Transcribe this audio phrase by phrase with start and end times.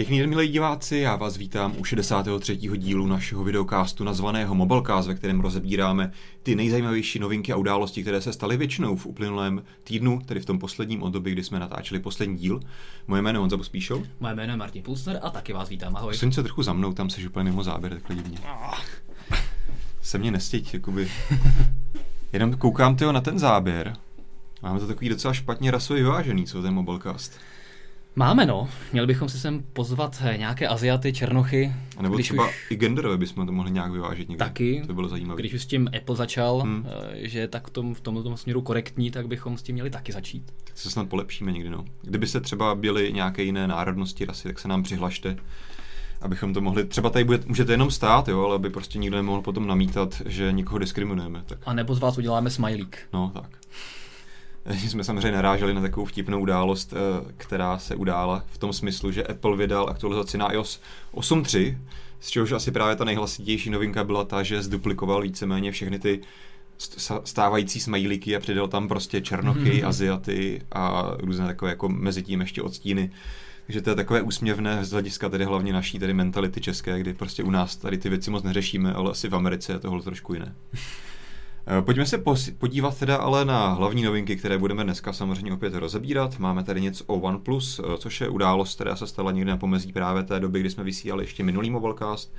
[0.00, 2.56] Pěkný den, milí diváci, já vás vítám u 63.
[2.56, 8.32] dílu našeho videokástu nazvaného Mobilecast, ve kterém rozebíráme ty nejzajímavější novinky a události, které se
[8.32, 12.60] staly většinou v uplynulém týdnu, tedy v tom posledním období, kdy jsme natáčeli poslední díl.
[13.08, 14.06] Moje jméno je Honza Pospíšil.
[14.20, 16.14] Moje jméno je Martin Pulsner a taky vás vítám, ahoj.
[16.14, 18.38] Jsem se trochu za mnou, tam seš úplně mimo záběr, takhle divně.
[20.02, 21.08] Se mě nestěť, jakoby.
[22.32, 23.96] Jenom koukám tyho na ten záběr.
[24.62, 27.40] Máme to takový docela špatně rasově vyvážený, co ten Mobilecast.
[28.16, 31.72] Máme no, měli bychom si sem pozvat eh, nějaké Aziaty, Černochy.
[31.96, 32.70] A nebo třeba už...
[32.70, 34.44] i genderové bychom to mohli nějak vyvážit někde.
[34.44, 34.80] Taky.
[34.80, 35.40] To by bylo zajímavé.
[35.40, 36.86] Když už s tím Apple začal, hmm.
[36.88, 40.12] Eh, že je tak tom, v tomto směru korektní, tak bychom s tím měli taky
[40.12, 40.52] začít.
[40.64, 41.84] Tak se snad polepšíme někdy, no.
[42.02, 45.36] Kdybyste třeba byli nějaké jiné národnosti, rasy, tak se nám přihlašte
[46.20, 49.42] abychom to mohli, třeba tady bude, můžete jenom stát, jo, ale aby prostě nikdo nemohl
[49.42, 51.42] potom namítat, že někoho diskriminujeme.
[51.46, 51.58] Tak.
[51.66, 52.98] A nebo z vás uděláme smajlík.
[53.12, 53.58] No, tak.
[54.88, 59.26] jsme samozřejmě naráželi na takovou vtipnou událost, eh, která se udála v tom smyslu, že
[59.26, 60.80] Apple vydal aktualizaci na iOS
[61.12, 61.78] 8.3,
[62.20, 66.20] z čehož asi právě ta nejhlasitější novinka byla ta, že zduplikoval víceméně všechny ty
[67.24, 69.88] stávající smajlíky a přidal tam prostě černochy, mm-hmm.
[69.88, 73.10] aziaty a různé takové jako mezi tím ještě odstíny.
[73.66, 77.42] Takže to je takové úsměvné z hlediska tedy hlavně naší tedy mentality české, kdy prostě
[77.42, 80.54] u nás tady ty věci moc neřešíme, ale asi v Americe je tohle trošku jiné.
[81.66, 82.22] Eh, pojďme se
[82.58, 86.38] podívat teda ale na hlavní novinky, které budeme dneska samozřejmě opět rozebírat.
[86.38, 89.92] Máme tady něco o OnePlus, eh, což je událost, která se stala někde na pomezí
[89.92, 92.34] právě té doby, kdy jsme vysílali ještě minulý mobilecast.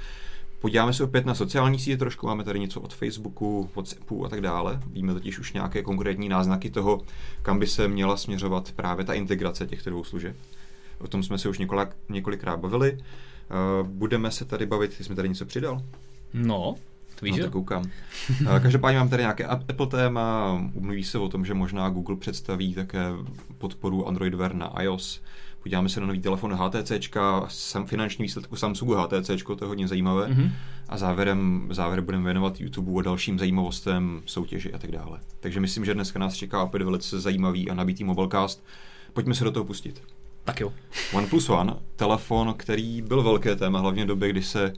[0.61, 4.41] Podíváme se opět na sociální sítě trošku, máme tady něco od Facebooku, WhatsAppu a tak
[4.41, 4.79] dále.
[4.87, 7.01] Víme totiž už nějaké konkrétní náznaky toho,
[7.41, 10.35] kam by se měla směřovat právě ta integrace těchto dvou služeb.
[10.99, 12.97] O tom jsme se už několik, několikrát bavili.
[12.97, 15.81] Eh, budeme se tady bavit, ty jsme tady něco přidal?
[16.33, 16.75] No,
[17.21, 17.83] Víš, no, to koukám.
[18.29, 22.73] Eh, každopádně mám tady nějaké Apple téma, mluví se o tom, že možná Google představí
[22.73, 23.05] také
[23.57, 25.21] podporu Android Wear na iOS.
[25.63, 26.91] Podíváme se na nový telefon HTC,
[27.47, 30.27] sam, finanční výsledku Samsungu HTC, to je hodně zajímavé.
[30.27, 30.51] Mm-hmm.
[30.89, 35.19] A závěrem, závěrem budeme věnovat YouTube a dalším zajímavostem, soutěži a tak dále.
[35.39, 38.63] Takže myslím, že dneska nás čeká opět velice zajímavý a nabitý mobilecast.
[39.13, 40.03] Pojďme se do toho pustit.
[40.43, 40.73] Tak jo.
[41.13, 44.73] OnePlus One, telefon, který byl velké téma, hlavně v době, kdy se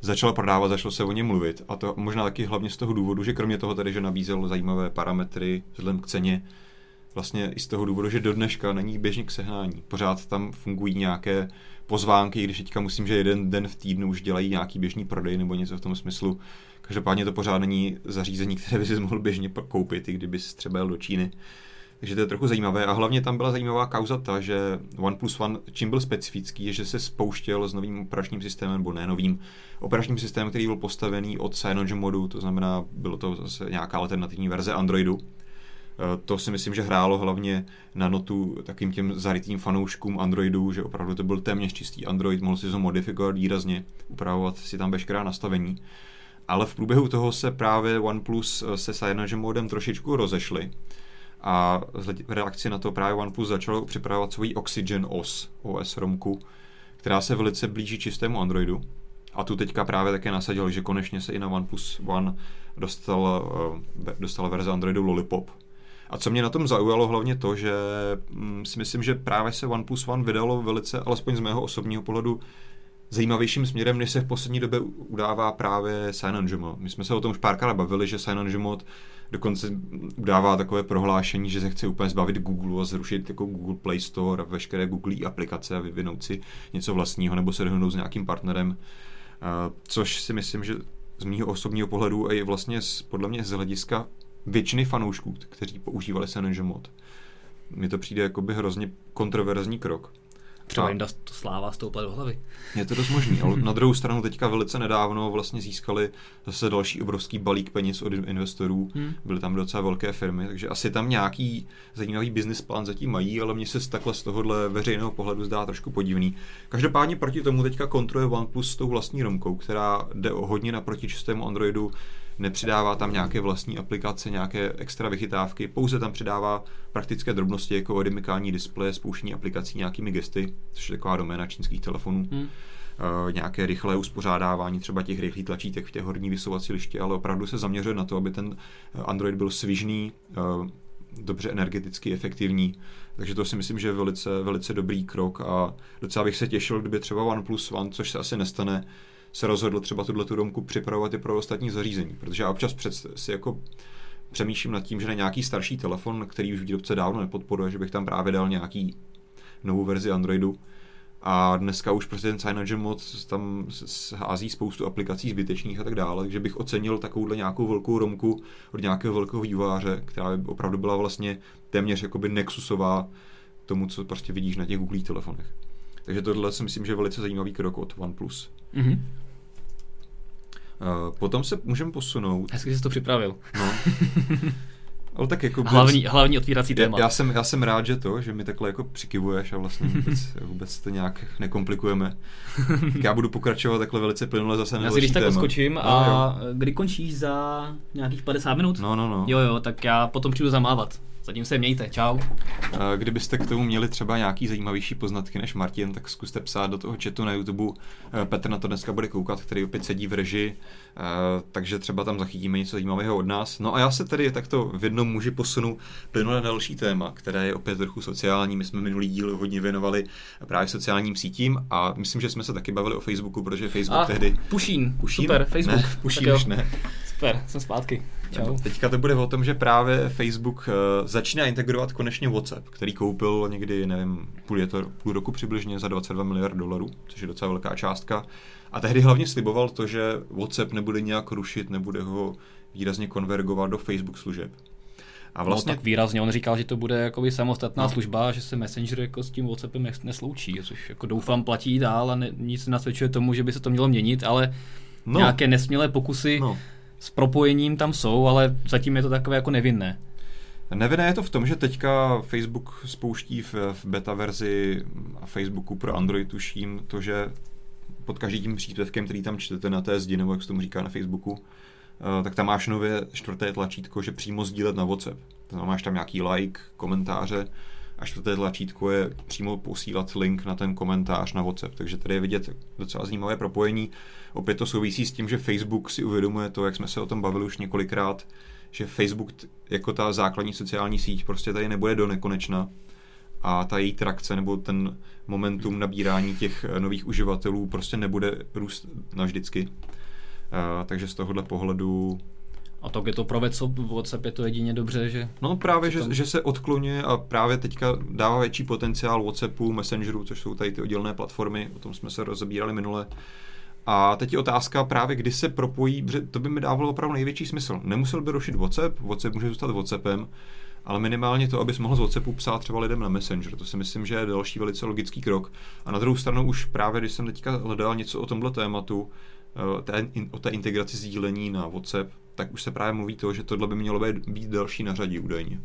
[0.00, 1.62] začal prodávat, začalo se o něm mluvit.
[1.68, 4.90] A to možná taky hlavně z toho důvodu, že kromě toho tady, že nabízel zajímavé
[4.90, 6.42] parametry vzhledem k ceně,
[7.14, 9.82] vlastně i z toho důvodu, že do dneška není běžně k sehnání.
[9.88, 11.48] Pořád tam fungují nějaké
[11.86, 15.54] pozvánky, když teďka musím, že jeden den v týdnu už dělají nějaký běžný prodej nebo
[15.54, 16.40] něco v tom smyslu.
[16.80, 20.88] Každopádně to pořád není zařízení, které by si mohl běžně koupit, i kdyby třeba jel
[20.88, 21.30] do Číny.
[22.00, 22.86] Takže to je trochu zajímavé.
[22.86, 26.84] A hlavně tam byla zajímavá kauza ta, že OnePlus One, čím byl specifický, je, že
[26.86, 29.38] se spouštěl s novým operačním systémem, nebo ne novým
[29.80, 34.48] operačním systémem, který byl postavený od Cyanogen modu, to znamená, bylo to zase nějaká alternativní
[34.48, 35.18] verze Androidu.
[35.18, 40.82] E, to si myslím, že hrálo hlavně na notu takým těm zarytým fanouškům Androidu, že
[40.82, 45.22] opravdu to byl téměř čistý Android, mohl si to modifikovat výrazně, upravovat si tam veškerá
[45.22, 45.76] nastavení.
[46.48, 50.70] Ale v průběhu toho se právě OnePlus se Cyanogen modem trošičku rozešly
[51.40, 51.80] a
[52.26, 56.40] v reakci na to právě OnePlus začalo připravovat svůj Oxygen OS, OS romku,
[56.96, 58.80] která se velice blíží čistému Androidu.
[59.34, 62.34] A tu teďka právě také nasadil, že konečně se i na OnePlus One
[62.76, 63.52] dostal,
[64.08, 65.50] eh, dostala verze Androidu Lollipop.
[66.10, 67.72] A co mě na tom zaujalo hlavně to, že
[68.30, 72.40] mm, si myslím, že právě se OnePlus One vydalo velice, alespoň z mého osobního pohledu,
[73.10, 76.78] zajímavějším směrem, než se v poslední době udává právě CyanogenMod.
[76.78, 78.86] My jsme se o tom už párkrát bavili, že CyanogenMod
[79.32, 79.70] dokonce
[80.16, 84.42] udává takové prohlášení, že se chce úplně zbavit Google a zrušit jako Google Play Store
[84.42, 86.40] a veškeré Google aplikace a vyvinout si
[86.72, 88.76] něco vlastního nebo se dohodnout s nějakým partnerem.
[89.82, 90.74] Což si myslím, že
[91.18, 94.06] z mého osobního pohledu a je vlastně z, podle mě z hlediska
[94.46, 96.90] většiny fanoušků, kteří používali CyanogenMod.
[97.70, 100.12] Mně to přijde jako by hrozně kontroverzní krok.
[100.68, 102.38] Třeba jim to sláva stoupla do hlavy.
[102.74, 106.10] Je to dost možný, ale na druhou stranu teďka velice nedávno vlastně získali
[106.46, 108.90] zase další obrovský balík peněz od investorů.
[108.94, 109.14] Hmm.
[109.24, 113.54] Byly tam docela velké firmy, takže asi tam nějaký zajímavý business plán zatím mají, ale
[113.54, 116.34] mně se takhle z tohohle veřejného pohledu zdá trošku podivný.
[116.68, 121.46] Každopádně proti tomu teďka kontruje OnePlus s tou vlastní romkou, která jde hodně naproti čistému
[121.46, 121.90] Androidu
[122.38, 128.52] nepřidává tam nějaké vlastní aplikace, nějaké extra vychytávky, pouze tam přidává praktické drobnosti jako odemykání
[128.52, 132.28] displeje, spouštění aplikací nějakými gesty, což je taková doména čínských telefonů.
[132.30, 132.40] Hmm.
[132.42, 137.46] Uh, nějaké rychlé uspořádávání třeba těch rychlých tlačítek v těch horní vysouvací liště, ale opravdu
[137.46, 138.56] se zaměřuje na to, aby ten
[139.04, 140.66] Android byl svižný, uh,
[141.20, 142.74] dobře energeticky efektivní.
[143.16, 146.80] Takže to si myslím, že je velice, velice dobrý krok a docela bych se těšil,
[146.80, 148.84] kdyby třeba OnePlus One, což se asi nestane,
[149.32, 152.16] se rozhodl třeba tuhle tu domku připravovat i pro ostatní zařízení.
[152.20, 153.58] Protože já občas před, si jako
[154.30, 157.90] přemýšlím nad tím, že na nějaký starší telefon, který už výrobce dávno nepodporuje, že bych
[157.90, 158.96] tam právě dal nějaký
[159.64, 160.56] novou verzi Androidu,
[161.22, 163.66] A dneska už prostě ten Cyanogen mod tam
[164.16, 168.42] hází spoustu aplikací zbytečných a tak dále, takže bych ocenil takovouhle nějakou velkou romku
[168.72, 171.38] od nějakého velkého vývojáře, která by opravdu byla vlastně
[171.70, 173.08] téměř jakoby nexusová
[173.66, 175.46] tomu, co prostě vidíš na těch Google telefonech.
[176.04, 178.50] Takže tohle si myslím, že je velice zajímavý krok od OnePlus.
[178.74, 178.98] Mm-hmm.
[180.80, 182.52] Uh, potom se můžeme posunout.
[182.52, 183.34] Hezky jsi to připravil.
[183.58, 183.72] No.
[185.18, 186.12] Ale tak jako hlavní, bez...
[186.12, 186.98] hlavní otvírací téma.
[186.98, 189.88] Já, já, jsem, já jsem rád, že to, že mi takhle jako přikivuješ a vlastně
[189.88, 192.16] vůbec, vůbec to nějak nekomplikujeme.
[192.92, 195.86] tak já budu pokračovat takhle velice plynule zase na Já si když tak odskočím no,
[195.86, 196.48] a jo.
[196.52, 198.78] kdy končíš za nějakých 50 minut?
[198.80, 199.24] No, no, no.
[199.28, 201.00] Jo, jo, tak já potom přijdu zamávat.
[201.28, 202.18] Zatím se mějte, čau.
[202.96, 206.96] Kdybyste k tomu měli třeba nějaký zajímavější poznatky než Martin, tak zkuste psát do toho
[207.04, 207.64] chatu na YouTube.
[208.22, 210.56] Eh, Petr na to dneska bude koukat, který opět sedí v reži,
[210.96, 211.00] eh,
[211.52, 213.58] takže třeba tam zachytíme něco zajímavého od nás.
[213.58, 215.78] No a já se tedy takto v jednom muži posunu
[216.10, 218.56] plynu na další téma, které je opět trochu sociální.
[218.56, 220.04] My jsme minulý díl hodně věnovali
[220.46, 224.04] právě sociálním sítím a myslím, že jsme se taky bavili o Facebooku, protože Facebook a,
[224.04, 224.36] tehdy...
[224.48, 225.76] Pušín, Pušín, super, Facebook.
[225.76, 226.70] Ne, Pušín už ne.
[227.06, 228.02] Super, jsem zpátky.
[228.30, 228.56] Čau.
[228.62, 233.48] Teďka to bude o tom, že právě Facebook uh, začíná integrovat konečně WhatsApp, který koupil
[233.50, 237.76] někdy, nevím, půl, to, půl roku přibližně za 22 miliard dolarů, což je docela velká
[237.76, 238.26] částka.
[238.72, 242.34] A tehdy hlavně sliboval to, že WhatsApp nebude nějak rušit, nebude ho
[242.74, 244.50] výrazně konvergovat do Facebook služeb.
[245.34, 245.72] A no, vlastně...
[245.72, 247.88] No tak výrazně, on říkal, že to bude jakoby samostatná no.
[247.88, 252.14] služba, že se Messenger jako s tím WhatsAppem nesloučí, což jako doufám platí dál a
[252.14, 254.54] ne, nic nasvědčuje tomu, že by se to mělo měnit, ale
[255.06, 255.18] no.
[255.18, 256.58] nějaké nesmělé pokusy no
[256.98, 259.98] s propojením tam jsou, ale zatím je to takové jako nevinné.
[260.74, 264.82] Nevinné je to v tom, že teďka Facebook spouští v, v beta verzi
[265.24, 267.32] Facebooku pro Android, tuším, to, že
[268.04, 270.88] pod každým příspěvkem, který tam čtete na té zdi, nebo jak se tomu říká na
[270.88, 275.20] Facebooku, eh, tak tam máš nově čtvrté tlačítko, že přímo sdílet na WhatsApp.
[275.48, 277.46] Znamená, máš tam nějaký like, komentáře
[277.98, 281.74] a čtvrté tlačítko je přímo posílat link na ten komentář na WhatsApp.
[281.74, 283.90] Takže tady je vidět docela zajímavé propojení.
[284.32, 287.22] Opět to souvisí s tím, že Facebook si uvědomuje to, jak jsme se o tom
[287.22, 288.26] bavili už několikrát,
[288.70, 289.32] že Facebook
[289.70, 292.68] jako ta základní sociální síť prostě tady nebude do nekonečna
[293.42, 299.68] a ta její trakce nebo ten momentum nabírání těch nových uživatelů prostě nebude růst navždycky.
[299.68, 302.18] Uh, takže z tohohle pohledu
[302.82, 305.28] a to je to pro WhatsApp je to jedině dobře, že...
[305.42, 310.40] No právě, že, že se odklonuje a právě teďka dává větší potenciál WhatsAppu, Messengeru, což
[310.40, 313.06] jsou tady ty oddělené platformy, o tom jsme se rozebírali minule.
[313.90, 317.46] A teď je otázka právě, kdy se propojí, protože to by mi dávalo opravdu největší
[317.46, 317.80] smysl.
[317.84, 320.28] Nemusel by rušit WhatsApp, WhatsApp může zůstat WhatsAppem,
[320.84, 323.56] ale minimálně to, abys mohl z WhatsAppu psát třeba lidem na Messenger.
[323.56, 325.52] To si myslím, že je další velice logický krok.
[325.86, 329.10] A na druhou stranu už právě, když jsem teďka hledal něco o tomhle tématu,
[329.78, 333.44] eh, té, o té integraci sdílení na WhatsApp, tak už se právě mluví to, že
[333.44, 335.60] tohle by mělo být, být další na řadě údajně.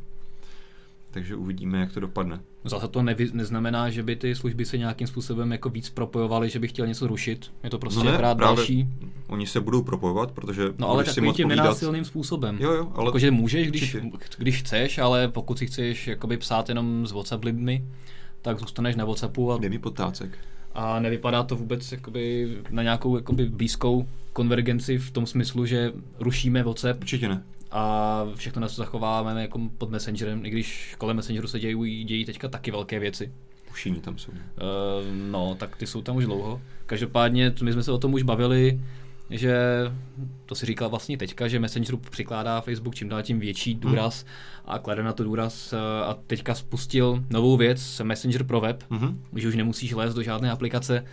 [1.14, 2.40] Takže uvidíme, jak to dopadne.
[2.66, 6.60] Zase to nevy, neznamená, že by ty služby se nějakým způsobem jako víc propojovaly, že
[6.60, 7.52] by chtěl něco rušit.
[7.64, 8.88] Je to prostě no ne, právě další.
[9.28, 12.58] Oni se budou propojovat, protože No ale takovým tím nenásilným způsobem.
[12.60, 13.08] Jo, jo, ale...
[13.08, 13.98] Jakože můžeš, když,
[14.38, 17.84] když chceš, ale pokud si chceš jakoby psát jenom s WhatsApp lidmi,
[18.42, 19.58] tak zůstaneš na WhatsAppu a...
[19.58, 20.38] Dej mi potácek.
[20.74, 26.64] A nevypadá to vůbec jakoby na nějakou jakoby blízkou konvergenci v tom smyslu, že rušíme
[26.64, 27.02] WhatsApp.
[27.02, 27.44] Určitě ne.
[27.76, 32.48] A všechno nás zachováváme jako pod Messengerem, i když kolem Messengeru se dějí, dějí teďka
[32.48, 33.32] taky velké věci.
[33.72, 34.32] Ušíní tam jsou.
[34.32, 34.38] Uh,
[35.32, 36.62] no, tak ty jsou tam už dlouho.
[36.86, 38.80] Každopádně, my jsme se o tom už bavili,
[39.30, 39.58] že
[40.46, 44.76] to si říkal vlastně teďka, že Messengeru přikládá Facebook čím dál tím větší důraz hmm.
[44.76, 45.74] a klade na to důraz
[46.06, 49.24] a teďka spustil novou věc, Messenger pro web, hmm.
[49.36, 51.06] že už nemusíš lézt do žádné aplikace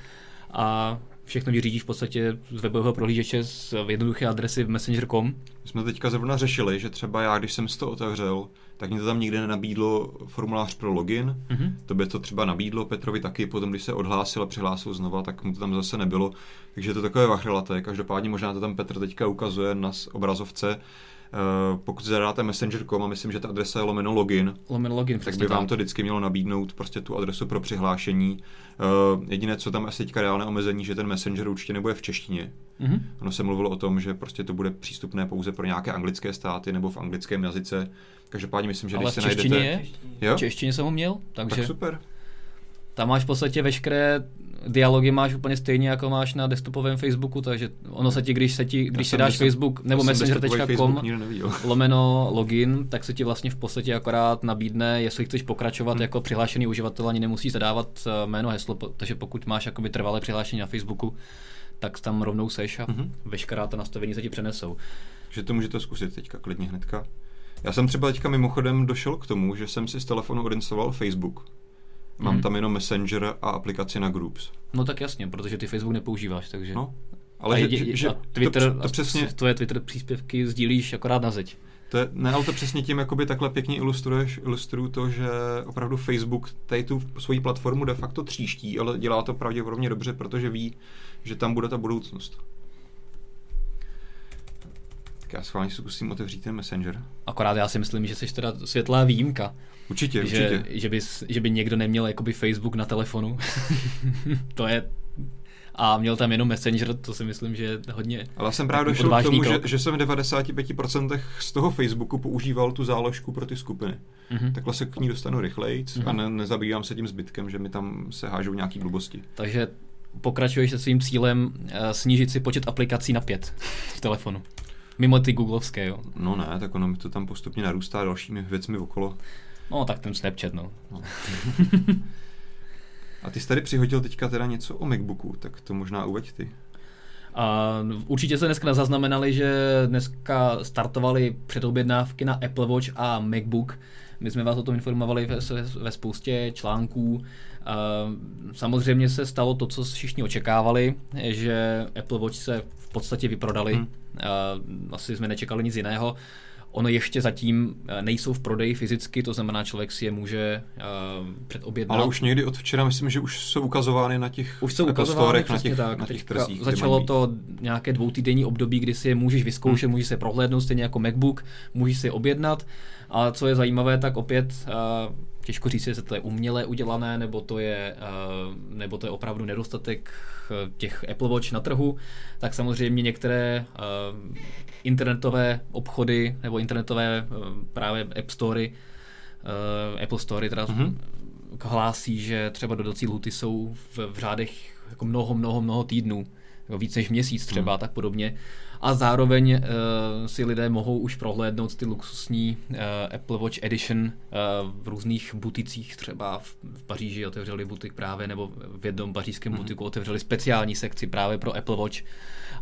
[0.52, 0.98] a
[1.30, 5.26] všechno vyřídíš v podstatě z webového prohlížeče z jednoduché adresy v messenger.com.
[5.62, 8.98] My jsme teďka zrovna řešili, že třeba já, když jsem si to otevřel, tak mi
[8.98, 11.36] to tam nikdy nenabídlo formulář pro login.
[11.50, 11.72] Mm-hmm.
[11.86, 15.44] To by to třeba nabídlo Petrovi taky, potom když se odhlásil a přihlásil znova, tak
[15.44, 16.32] mu to tam zase nebylo.
[16.74, 17.82] Takže je to takové vachrlaté.
[17.82, 20.80] Každopádně možná to tam Petr teďka ukazuje na obrazovce,
[21.84, 25.46] pokud zadáte messenger.com a myslím, že ta adresa je lomeno login, lomeno login tak by
[25.46, 28.38] vám to vždycky mělo nabídnout prostě tu adresu pro přihlášení.
[29.16, 32.52] Uh, jediné, co tam asi teďka reálné omezení, že ten messenger určitě nebude v češtině.
[32.80, 33.00] Mm-hmm.
[33.20, 36.72] Ono se mluvilo o tom, že prostě to bude přístupné pouze pro nějaké anglické státy
[36.72, 37.90] nebo v anglickém jazyce.
[38.28, 39.56] Každopádně myslím, že Ale když se najdete...
[39.56, 39.86] je?
[40.20, 40.34] Jo?
[40.34, 41.56] V češtině jsem ho měl, takže...
[41.56, 42.00] Tak super.
[42.94, 44.28] Tam máš v podstatě veškeré
[44.68, 48.64] dialogy máš úplně stejně, jako máš na desktopovém Facebooku, takže ono se ti, když, se
[48.64, 51.00] ti, když si dáš Facebook nebo messenger.com
[51.64, 56.02] lomeno login, tak se ti vlastně v podstatě akorát nabídne, jestli chceš pokračovat hmm.
[56.02, 60.60] jako přihlášený uživatel, ani nemusíš zadávat eh, jméno, heslo, takže pokud máš jakoby trvalé přihlášení
[60.60, 61.14] na Facebooku,
[61.78, 63.12] tak tam rovnou seš a hmm.
[63.24, 64.76] veškerá ta nastavení se ti přenesou.
[65.30, 67.04] Že to můžete zkusit teďka klidně hnedka.
[67.64, 71.59] Já jsem třeba teďka mimochodem došel k tomu, že jsem si z telefonu odinstaloval Facebook
[72.20, 72.42] Mám hmm.
[72.42, 74.50] tam jenom Messenger a aplikaci na Groups.
[74.74, 76.74] No tak jasně, protože ty Facebook nepoužíváš, takže...
[76.74, 76.94] No,
[77.40, 79.26] ale a že, je, že, a Twitter, to, to přesně...
[79.26, 81.56] tvoje Twitter příspěvky sdílíš akorát na zeď.
[81.90, 85.28] To je, ne, ale to přesně tím jakoby takhle pěkně ilustruješ, ilustruju to, že
[85.66, 90.50] opravdu Facebook tady tu svoji platformu de facto tříští, ale dělá to pravděpodobně dobře, protože
[90.50, 90.74] ví,
[91.22, 92.38] že tam bude ta budoucnost.
[95.20, 97.02] Tak já schválně si zkusím otevřít ten Messenger.
[97.26, 99.54] Akorát já si myslím, že jsi teda světlá výjimka.
[99.90, 100.78] Určitě, že, určitě.
[100.78, 103.38] Že by, že by někdo neměl jakoby Facebook na telefonu.
[104.54, 104.90] to je
[105.82, 109.20] a měl tam jenom Messenger, to si myslím, že je hodně Ale jsem právě došel
[109.20, 113.56] k tomu, že, že jsem v 95% z toho Facebooku používal tu záložku pro ty
[113.56, 113.94] skupiny.
[114.30, 114.52] Mm-hmm.
[114.52, 116.08] Takhle se k ní dostanu rychleji mm-hmm.
[116.08, 119.22] a ne, nezabývám se tím zbytkem, že mi tam se hážou nějaký blbosti.
[119.34, 119.68] Takže
[120.20, 123.54] pokračuješ se svým cílem uh, snížit si počet aplikací na pět
[123.94, 124.42] v telefonu.
[124.98, 125.98] Mimo ty googlovské, jo?
[126.16, 129.16] No ne, tak ono mi to tam postupně narůstá dalšími věcmi okolo.
[129.70, 130.72] No tak ten Snapchat, no.
[130.90, 131.02] no.
[133.22, 136.50] A ty jsi tady přihodil teďka teda něco o MacBooku, tak to možná uveď ty.
[137.34, 139.52] A určitě se dneska zaznamenali, že
[139.86, 143.78] dneska startovaly předobjednávky na Apple Watch a MacBook.
[144.20, 145.38] My jsme vás o tom informovali ve,
[145.80, 147.22] ve spoustě článků.
[147.64, 147.76] A
[148.52, 153.74] samozřejmě se stalo to, co všichni očekávali, že Apple Watch se v podstatě vyprodali.
[153.74, 153.88] Hmm.
[154.92, 156.16] Asi jsme nečekali nic jiného.
[156.72, 161.26] Ono ještě zatím eh, nejsou v prodeji fyzicky, to znamená, člověk si je může uh,
[161.46, 161.96] předobjednat.
[161.96, 165.44] Ale už někdy od včera myslím, že už jsou ukazovány na těch už jsou ukazovány,
[165.50, 165.98] na těch, tak.
[165.98, 166.62] na těch trzích.
[166.62, 167.28] Začalo to
[167.60, 169.90] nějaké dvoutýdenní období, kdy si je můžeš vyzkoušet, hmm.
[169.90, 172.66] můžeš se prohlédnout, stejně jako MacBook, můžeš si je objednat.
[173.10, 177.40] A co je zajímavé, tak opět uh, těžko říct, jestli to je uměle udělané, nebo
[177.40, 180.10] to je, uh, nebo to je opravdu nedostatek
[180.76, 181.96] těch Apple Watch na trhu,
[182.38, 184.36] tak samozřejmě některé uh,
[184.84, 187.36] internetové obchody nebo internetové uh,
[187.72, 188.72] právě App Story,
[190.02, 190.94] Apple Story teda mm-hmm.
[191.62, 196.26] hlásí, že třeba dodací lhuty jsou v, v řádech jako mnoho, mnoho, mnoho týdnů,
[196.78, 197.78] víc než měsíc třeba, mm.
[197.78, 198.34] tak podobně
[198.80, 202.76] a zároveň uh, si lidé mohou už prohlédnout ty luxusní uh,
[203.14, 204.10] Apple Watch Edition uh,
[204.82, 209.56] v různých buticích, třeba v, v Paříži otevřeli butik právě, nebo v jednom pařížském mm-hmm.
[209.56, 211.96] butiku otevřeli speciální sekci právě pro Apple Watch.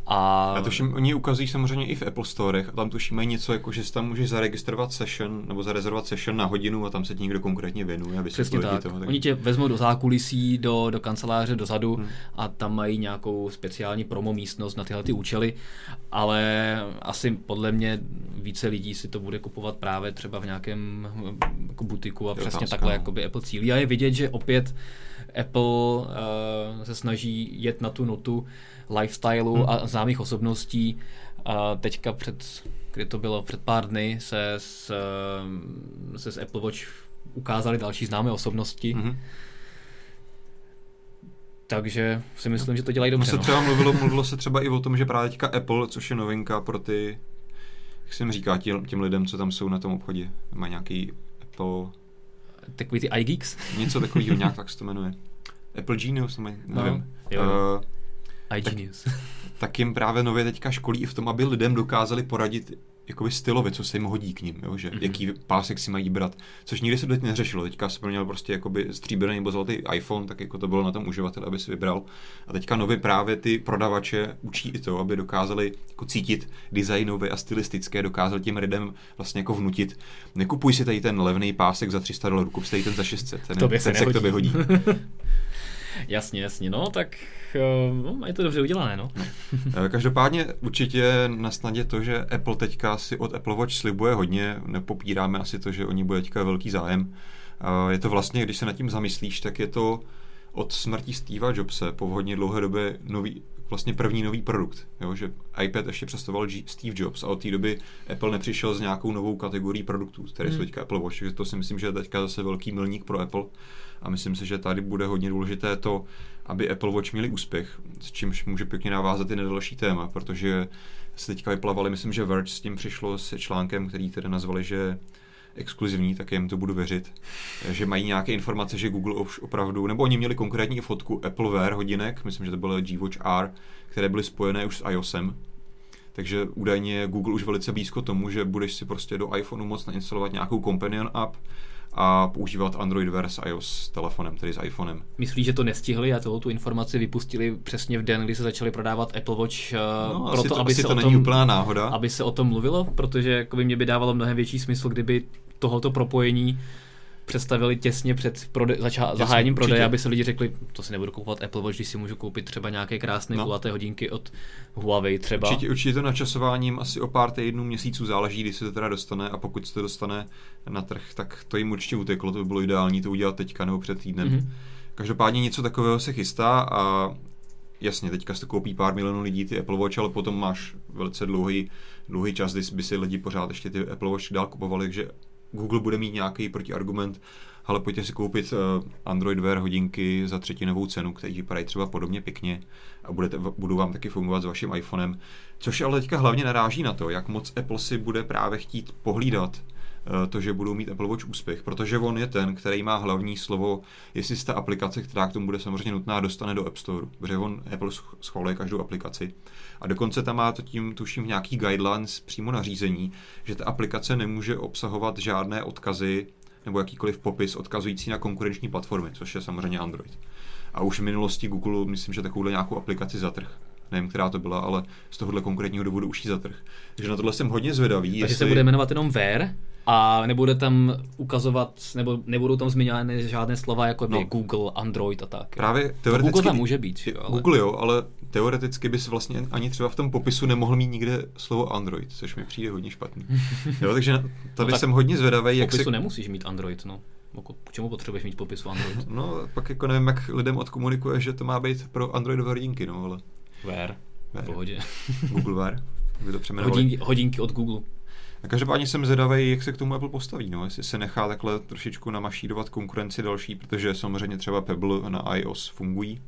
[0.07, 0.53] A...
[0.57, 3.73] Já tuším, oni ukazují samozřejmě i v Apple Storech a tam tuším mají něco, jako
[3.73, 7.23] že si tam můžeš zaregistrovat session nebo zarezervovat session na hodinu a tam se ti
[7.23, 8.19] někdo konkrétně věnuje.
[8.19, 8.83] Aby Přesně tak.
[8.83, 9.09] Toho, tak.
[9.09, 12.07] Oni tě vezmou do zákulisí, do, do kanceláře, dozadu hmm.
[12.37, 15.55] a tam mají nějakou speciální promo místnost na tyhle ty účely
[16.13, 18.01] ale asi podle mě
[18.35, 21.09] více lidí si to bude kupovat právě třeba v nějakém
[21.69, 22.95] jako butiku a přesně otázka, takhle no.
[22.95, 23.73] jakoby Apple cílí.
[23.73, 24.75] A je vidět, že opět
[25.41, 28.47] Apple uh, se snaží jet na tu notu
[29.01, 29.69] lifestyleu hmm.
[29.69, 30.99] a známých osobností.
[31.45, 34.93] A teďka před, kdy to bylo před pár dny, se s,
[36.17, 36.79] se s Apple Watch
[37.35, 38.93] ukázali další známé osobnosti.
[38.93, 39.17] Hmm
[41.69, 43.31] takže si myslím, že to dělají dobře.
[43.31, 43.43] Se no.
[43.43, 46.61] třeba mluvilo, mluvilo se třeba i o tom, že právě teďka Apple, což je novinka
[46.61, 47.19] pro ty,
[48.05, 51.13] jak se jim říká těm, těm lidem, co tam jsou na tom obchodě, má nějaký
[51.43, 51.93] Apple...
[52.77, 53.57] Takový ty iGeeks?
[53.79, 55.15] Něco takového, nějak tak se to jmenuje.
[55.79, 56.63] Apple Genius, nevím.
[56.67, 57.43] No, jo, jo.
[58.51, 59.05] Uh, iGenius.
[59.05, 59.15] Tak,
[59.59, 63.73] tak jim právě nově teďka školí i v tom, aby lidem dokázali poradit jakoby stylově,
[63.73, 64.77] co se jim hodí k ním, jo?
[64.77, 65.03] že mm-hmm.
[65.03, 67.63] jaký pásek si mají brát, což nikdy se teď neřešilo.
[67.63, 71.09] Teďka se měl prostě jakoby stříbrný nebo zlatý iPhone, tak jako to bylo na tom
[71.09, 72.03] uživateli, aby si vybral.
[72.47, 77.37] A teďka nově právě ty prodavače učí i to, aby dokázali jako cítit designové a
[77.37, 79.99] stylistické, dokázali těm lidem vlastně jako vnutit.
[80.35, 83.47] Nekupuj si tady ten levný pásek za 300 dolarů, kup si tady ten za 600,
[83.47, 84.53] ten, ten se, se k tobě hodí.
[86.09, 87.17] jasně, jasně, no tak
[88.03, 89.11] no, je to dobře udělané, no.
[89.85, 94.57] Eh, každopádně určitě na snadě to, že Apple teďka si od Apple Watch slibuje hodně,
[94.67, 97.15] nepopíráme asi to, že oni bude teďka velký zájem.
[97.61, 100.01] Eh, je to vlastně, když se nad tím zamyslíš, tak je to
[100.53, 104.87] od smrti Steva Jobse po hodně dlouhé době nový, vlastně první nový produkt.
[105.01, 105.15] Jo?
[105.15, 107.79] Že iPad ještě představoval G- Steve Jobs a od té doby
[108.13, 110.59] Apple nepřišel s nějakou novou kategorií produktů, které hmm.
[110.59, 111.19] jsou teďka Apple Watch.
[111.19, 113.45] Takže to si myslím, že je teďka zase velký milník pro Apple
[114.03, 116.05] a myslím si, že tady bude hodně důležité to,
[116.47, 120.69] aby Apple Watch měli úspěch, s čímž může pěkně navázat i na další téma, protože
[121.17, 124.99] se teďka vyplavali, myslím, že Verge s tím přišlo se článkem, který tedy nazvali, že
[125.55, 127.13] exkluzivní, tak jim to budu věřit,
[127.71, 131.73] že mají nějaké informace, že Google už opravdu, nebo oni měli konkrétní fotku Apple Wear
[131.73, 133.53] hodinek, myslím, že to bylo G-Watch R,
[133.89, 135.37] které byly spojené už s iOSem,
[136.13, 140.33] takže údajně Google už velice blízko tomu, že budeš si prostě do iPhoneu moc nainstalovat
[140.33, 141.37] nějakou companion app,
[142.01, 145.03] a používat Android Wear s iOS telefonem, tedy s iPhonem.
[145.19, 148.71] Myslíš, že to nestihli a celou tu informaci vypustili přesně v den, kdy se začali
[148.71, 149.73] prodávat Apple Watch?
[149.73, 149.79] Eh,
[150.13, 151.87] no, proto, asi to, aby asi se to o tom, není úplná náhoda.
[151.87, 155.25] Aby se o tom mluvilo, protože jako by mě by dávalo mnohem větší smysl, kdyby
[155.59, 156.59] tohoto propojení
[157.29, 161.43] představili těsně před prode- zača- zahájením prodeje, aby se lidi řekli, to si nebudu kupovat
[161.43, 163.45] Apple Watch, když si můžu koupit třeba nějaké krásné no.
[163.45, 164.33] kulaté hodinky od
[164.75, 165.49] Huawei třeba.
[165.49, 169.29] Určitě, určitě to načasováním asi o pár týdnů, měsíců záleží, kdy se to teda dostane
[169.29, 170.29] a pokud se to dostane
[170.69, 173.79] na trh, tak to jim určitě uteklo, to by bylo ideální to udělat teďka nebo
[173.79, 174.29] před týdnem.
[174.29, 174.49] Mm-hmm.
[174.95, 177.15] Každopádně něco takového se chystá a
[177.81, 181.27] jasně, teďka se to koupí pár milionů lidí ty Apple Watch, ale potom máš velice
[181.27, 181.71] dlouhý,
[182.09, 185.09] dlouhý čas, kdy by si lidi pořád ještě ty Apple Watch dál kupovali, takže
[185.53, 187.21] Google bude mít nějaký protiargument,
[187.65, 188.59] ale pojďte si koupit uh,
[189.05, 192.61] Android Wear hodinky za třetinovou cenu, které vypadají třeba podobně pěkně
[193.05, 195.19] a budete, budou vám taky fungovat s vaším iPhonem.
[195.59, 199.61] Což ale teďka hlavně naráží na to, jak moc Apple si bude právě chtít pohlídat
[199.61, 199.78] Eh,
[200.29, 203.81] to, že budou mít Apple Watch úspěch, protože on je ten, který má hlavní slovo,
[204.15, 207.39] jestli se ta aplikace, která k tomu bude samozřejmě nutná, dostane do App Store, protože
[207.39, 209.35] on Apple schvaluje každou aplikaci.
[209.81, 213.13] A dokonce tam má to tím, tuším, nějaký guidelines přímo nařízení,
[213.45, 216.27] že ta aplikace nemůže obsahovat žádné odkazy
[216.67, 220.19] nebo jakýkoliv popis odkazující na konkurenční platformy, což je samozřejmě Android.
[220.75, 223.59] A už v minulosti Google, myslím, že takovouhle nějakou aplikaci zatrh
[223.93, 226.57] nevím, která to byla, ale z tohohle konkrétního důvodu už ji zatrh.
[226.95, 228.09] Takže na tohle jsem hodně zvědavý.
[228.11, 228.37] Takže jestli...
[228.37, 229.55] se bude jmenovat jenom Wear?
[229.91, 234.25] A nebude tam ukazovat, nebo nebudou tam zmiňovány žádné slova jako no.
[234.25, 235.57] Google, Android a tak.
[235.57, 236.33] Právě teoreticky...
[236.33, 237.31] Google tam může být, jo, ale...
[237.31, 241.73] Google jo, ale teoreticky bys vlastně ani třeba v tom popisu nemohl mít nikde slovo
[241.73, 243.27] Android, což mi přijde hodně špatný.
[243.81, 244.23] jo, takže
[244.55, 245.91] tady no jsem hodně zvědavý, jak se...
[245.91, 247.01] nemusíš mít Android, no.
[247.65, 249.09] K čemu potřebuješ mít popis Android?
[249.09, 253.05] no, pak jako nevím, jak lidem odkomunikuje, že to má být pro Androidové hodinky, no,
[253.05, 253.19] ale...
[253.65, 253.97] Wear.
[254.35, 254.47] Wear.
[254.47, 254.79] Pohodě.
[255.29, 255.83] Google Wear.
[256.47, 257.81] to Hodinky, hodinky od Google.
[258.43, 261.59] A každopádně jsem zvědavý, jak se k tomu Apple postaví, no, jestli se nechá takhle
[261.59, 266.21] trošičku namašírovat konkurenci další, protože samozřejmě třeba Pebble na iOS fungují.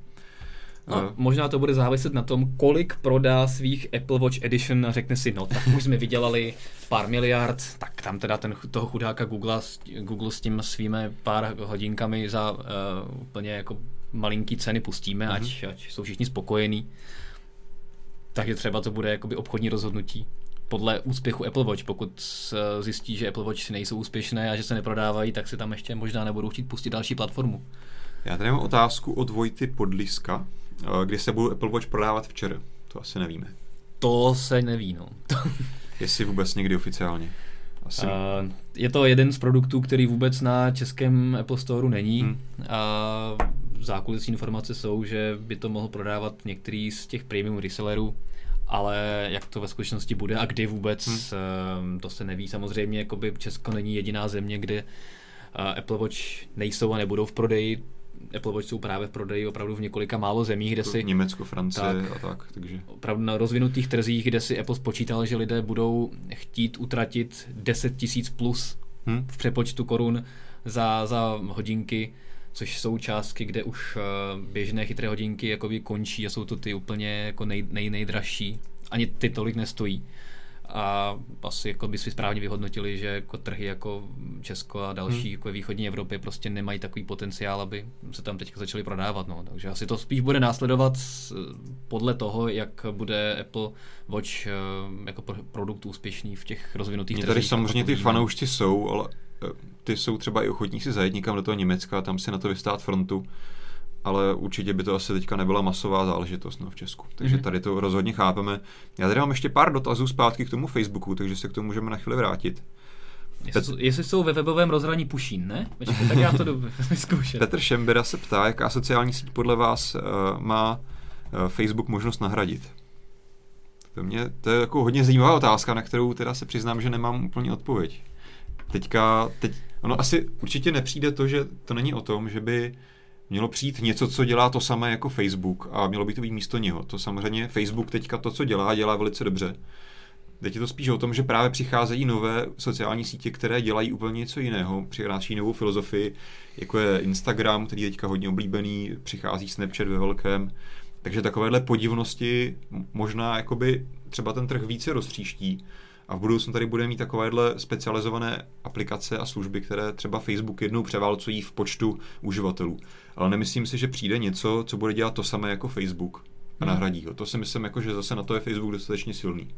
[0.87, 4.93] No, uh, možná to bude záviset na tom, kolik prodá svých Apple Watch Edition a
[4.93, 6.55] řekne si, no tak už jsme vydělali
[6.89, 9.61] pár miliard, tak tam teda ten, toho chudáka Google,
[10.01, 12.59] Google s tím svými pár hodinkami za uh,
[13.21, 13.79] úplně jako
[14.13, 15.33] malinký ceny pustíme, uh-huh.
[15.33, 16.89] ať, ať jsou všichni spokojení.
[18.33, 20.27] Takže třeba to bude jakoby obchodní rozhodnutí
[20.71, 21.85] podle úspěchu Apple Watch.
[21.85, 22.23] Pokud
[22.81, 25.95] zjistí, že Apple Watch si nejsou úspěšné a že se neprodávají, tak si tam ještě
[25.95, 27.63] možná nebudou chtít pustit další platformu.
[28.25, 30.47] Já tady mám otázku od Vojty Podliska,
[30.83, 32.57] eh, kdy se budou Apple Watch prodávat včera.
[32.89, 33.47] To asi nevíme.
[33.99, 35.09] To se neví, no.
[36.01, 37.33] Jestli vůbec někdy oficiálně.
[37.87, 38.07] Asi.
[38.07, 38.13] Uh,
[38.77, 42.23] je to jeden z produktů, který vůbec na českém Apple Store není.
[42.23, 42.39] Hmm.
[42.69, 43.37] A
[43.81, 48.15] zákulisní informace jsou, že by to mohl prodávat některý z těch premium resellerů
[48.71, 52.01] ale jak to ve skutečnosti bude a kdy vůbec, hmm.
[52.01, 52.49] to se neví.
[52.49, 56.17] Samozřejmě jakoby Česko není jediná země, kde eh, Apple Watch
[56.57, 57.85] nejsou a nebudou v prodeji.
[58.37, 61.05] Apple Watch jsou právě v prodeji opravdu v několika málo zemích, kde si...
[61.05, 62.81] Německo, Francie tak, a tak, takže...
[62.87, 68.31] Opravdu na rozvinutých trzích, kde si Apple spočítal, že lidé budou chtít utratit 10 tisíc
[68.31, 69.27] plus hmm.
[69.31, 70.25] v přepočtu korun
[70.65, 72.13] za, za hodinky,
[72.53, 74.01] což jsou částky, kde už eh,
[74.53, 78.59] běžné chytré hodinky jakoby končí a jsou to ty úplně jako nej, nej, nejdražší.
[78.91, 80.03] Ani ty tolik nestojí.
[80.73, 84.09] A asi jako by si správně vyhodnotili, že jako trhy jako
[84.43, 85.33] Česko a další hmm.
[85.33, 89.29] jako východní Evropy prostě nemají takový potenciál, aby se tam teďka začaly prodávat.
[89.29, 89.45] No.
[89.51, 90.93] Takže asi to spíš bude následovat
[91.89, 93.71] podle toho, jak bude Apple
[94.09, 94.51] Watch eh,
[95.07, 97.29] jako produkt úspěšný v těch rozvinutých trzích.
[97.29, 99.09] Tady samozřejmě ty fanoušci jsou, ale
[99.91, 102.39] ty jsou třeba i ochotní si zajet někam do toho Německa a tam si na
[102.39, 103.27] to vystát frontu,
[104.05, 107.07] ale určitě by to asi teďka nebyla masová záležitost no, v Česku.
[107.15, 107.43] Takže mm-hmm.
[107.43, 108.61] tady to rozhodně chápeme.
[108.99, 111.91] Já tady mám ještě pár dotazů zpátky k tomu Facebooku, takže se k tomu můžeme
[111.91, 112.63] na chvíli vrátit.
[113.45, 113.85] Jestli, Pet...
[113.85, 115.67] jestli jsou ve webovém rozhraní Pušín, ne?
[115.79, 116.45] Počkej, tak já to
[116.91, 117.39] vyzkoušet.
[117.39, 120.01] Petr Šembera se ptá, jaká sociální síť podle vás uh,
[120.39, 120.81] má
[121.33, 122.63] uh, Facebook možnost nahradit.
[123.95, 127.25] To, mě, to je jako hodně zajímavá otázka, na kterou teda se přiznám, že nemám
[127.25, 128.03] úplně odpověď.
[128.71, 132.75] Teďka, teď, ono asi určitě nepřijde to, že to není o tom, že by
[133.31, 136.59] mělo přijít něco, co dělá to samé jako Facebook a mělo by to být místo
[136.59, 136.83] něho.
[136.83, 139.57] To samozřejmě Facebook teďka to, co dělá, dělá velice dobře.
[140.41, 144.19] Teď je to spíš o tom, že právě přicházejí nové sociální sítě, které dělají úplně
[144.19, 146.15] něco jiného, přináší novou filozofii,
[146.57, 150.51] jako je Instagram, který je teďka hodně oblíbený, přichází Snapchat ve velkém.
[151.03, 152.57] Takže takovéhle podivnosti
[152.93, 155.65] možná jakoby třeba ten trh více roztříští
[156.11, 160.83] a v budoucnu tady bude mít takovéhle specializované aplikace a služby, které třeba Facebook jednou
[160.83, 162.77] převálcují v počtu uživatelů.
[163.17, 166.25] Ale nemyslím si, že přijde něco, co bude dělat to samé jako Facebook
[166.61, 166.69] a hmm.
[166.69, 167.15] nahradí ho.
[167.15, 169.49] To si myslím, jako, že zase na to je Facebook dostatečně silný.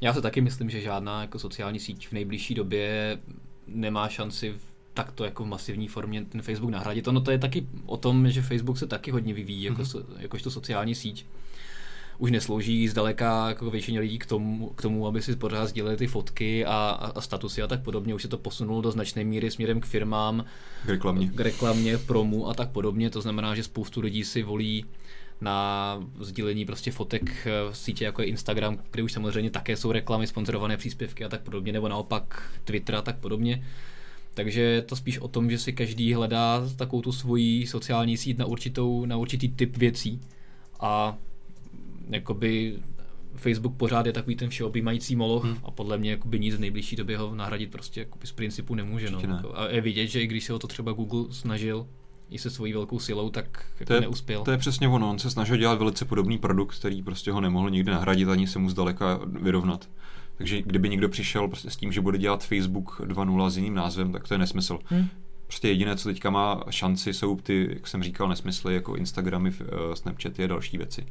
[0.00, 3.18] Já se taky myslím, že žádná jako sociální síť v nejbližší době
[3.66, 4.54] nemá šanci
[4.94, 7.08] takto jako v masivní formě ten Facebook nahradit.
[7.08, 10.04] Ono to je taky o tom, že Facebook se taky hodně vyvíjí jako, mm-hmm.
[10.18, 11.26] jakožto sociální síť.
[12.18, 16.06] Už neslouží zdaleka jako většině lidí k tomu, k tomu, aby si pořád sdíleli ty
[16.06, 16.72] fotky a,
[17.14, 18.14] a, statusy a tak podobně.
[18.14, 20.44] Už se to posunulo do značné míry směrem k firmám,
[20.84, 23.10] k reklamě, k reklamě promu a tak podobně.
[23.10, 24.84] To znamená, že spoustu lidí si volí
[25.40, 30.26] na sdílení prostě fotek v sítě jako je Instagram, kde už samozřejmě také jsou reklamy,
[30.26, 33.64] sponzorované příspěvky a tak podobně, nebo naopak Twitter a tak podobně.
[34.34, 38.38] Takže je to spíš o tom, že si každý hledá takovou tu svoji sociální síť
[38.38, 40.20] na, určitou, na určitý typ věcí
[40.80, 41.16] a
[42.08, 42.78] jakoby
[43.36, 45.56] Facebook pořád je takový ten všeobjímající moloch hmm.
[45.64, 49.10] a podle mě jakoby nic v nejbližší době ho nahradit prostě jakoby z principu nemůže.
[49.10, 49.20] No.
[49.22, 49.42] Ne.
[49.54, 51.86] A je vidět, že i když se o to třeba Google snažil
[52.30, 54.44] i se svojí velkou silou, tak jako to je, neuspěl.
[54.44, 57.70] To je přesně ono, on se snažil dělat velice podobný produkt, který prostě ho nemohl
[57.70, 59.88] nikdy nahradit, ani se mu zdaleka vyrovnat.
[60.38, 64.12] Takže kdyby někdo přišel prostě s tím, že bude dělat Facebook 2.0 s jiným názvem,
[64.12, 64.78] tak to je nesmysl.
[64.84, 65.06] Hmm.
[65.46, 69.94] Prostě jediné, co teďka má šanci, jsou ty, jak jsem říkal, nesmysly jako Instagramy, uh,
[69.94, 71.06] Snapchaty a další věci.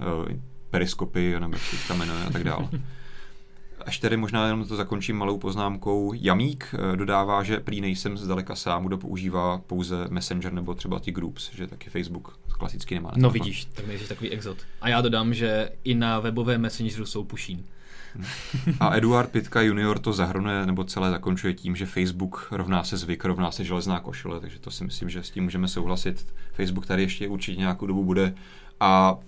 [0.00, 0.28] Uh,
[0.70, 2.68] periskopy, nebo jak se teďka jmenuje a tak dále.
[3.86, 6.12] Až tedy možná jenom to zakončím malou poznámkou.
[6.12, 11.12] Jamík uh, dodává, že prý nejsem zdaleka sám, kdo používá pouze Messenger nebo třeba ty
[11.12, 13.12] groups, že taky Facebook klasicky nemá.
[13.16, 14.58] No vidíš, tak nejsi takový exot.
[14.80, 17.64] A já dodám, že i na webové Messengeru jsou pušín.
[18.80, 23.24] A Eduard Pitka junior to zahrnuje nebo celé zakončuje tím, že Facebook rovná se zvyk,
[23.24, 26.26] rovná se železná košile, takže to si myslím, že s tím můžeme souhlasit.
[26.52, 28.34] Facebook tady ještě určitě nějakou dobu bude
[28.80, 29.18] a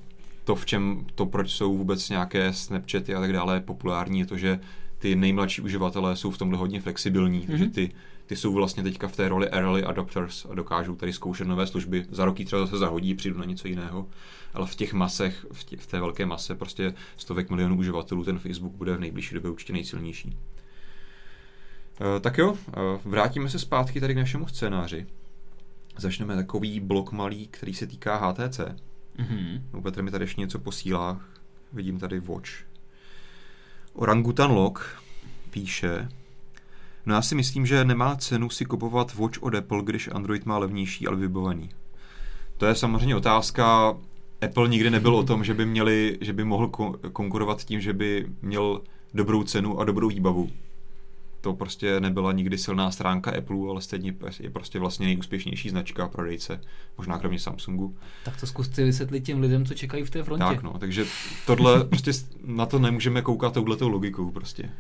[0.50, 4.36] to, v čem to, proč jsou vůbec nějaké Snapchaty a tak dále populární, je to,
[4.36, 4.60] že
[4.98, 7.46] ty nejmladší uživatelé jsou v tomhle hodně flexibilní, mm-hmm.
[7.46, 7.90] takže ty,
[8.26, 12.06] ty jsou vlastně teďka v té roli early adopters a dokážou tady zkoušet nové služby.
[12.10, 14.06] Za roky třeba zase zahodí, přijdu na něco jiného
[14.54, 18.38] ale v těch masech, v, tě, v té velké mase prostě stovek milionů uživatelů ten
[18.38, 20.36] Facebook bude v nejbližší době určitě nejsilnější.
[22.16, 25.06] E, tak jo, e, vrátíme se zpátky tady k našemu scénáři.
[25.98, 28.60] Začneme takový blok malý, který se týká HTC.
[29.20, 29.62] Mm-hmm.
[29.72, 31.20] No, Petr mi tady ještě něco posílá.
[31.72, 32.50] Vidím tady Watch.
[33.94, 34.80] Orangutan Lock
[35.50, 36.08] píše,
[37.06, 40.58] No já si myslím, že nemá cenu si kupovat Watch od Apple, když Android má
[40.58, 41.70] levnější, ale vybavení.
[42.56, 43.96] To je samozřejmě otázka,
[44.42, 46.68] Apple nikdy nebyl o tom, že by, měli, že by mohl
[47.12, 48.82] konkurovat tím, že by měl
[49.14, 50.50] dobrou cenu a dobrou výbavu.
[51.40, 56.60] To prostě nebyla nikdy silná stránka Apple, ale stejně je prostě vlastně nejúspěšnější značka prodejce,
[56.98, 57.96] možná kromě Samsungu.
[58.24, 60.44] Tak to zkuste vysvětlit těm lidem, co čekají v té frontě.
[60.44, 61.04] Tak no, takže
[61.46, 62.12] tohle prostě
[62.44, 64.70] na to nemůžeme koukat touhletou logikou prostě.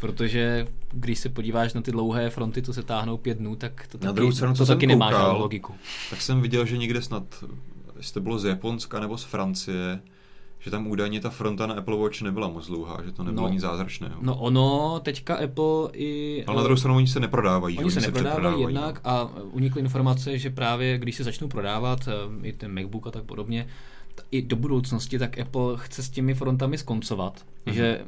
[0.00, 3.98] Protože když se podíváš na ty dlouhé fronty, co se táhnou pět dnů, tak to
[3.98, 5.74] taky, na druhou stranu, to taky koukal, nemá žádnou logiku.
[6.10, 7.44] Tak jsem viděl, že někde snad
[7.96, 10.00] jestli to bylo z Japonska nebo z Francie,
[10.66, 13.52] že tam údajně ta fronta na Apple Watch nebyla moc dlouhá, že to nebylo no,
[13.52, 14.14] nic zázračného.
[14.20, 16.44] No ono, teďka Apple i...
[16.46, 17.76] Ale na druhou stranu oni se neprodávají.
[17.78, 22.46] Oni, oni se, neprodávají jednak a unikly informace, že právě když se začnou prodávat eh,
[22.48, 23.66] i ten MacBook a tak podobně,
[24.30, 27.46] i do budoucnosti, tak Apple chce s těmi frontami skoncovat.
[27.66, 27.72] Mm-hmm.
[27.72, 28.00] Že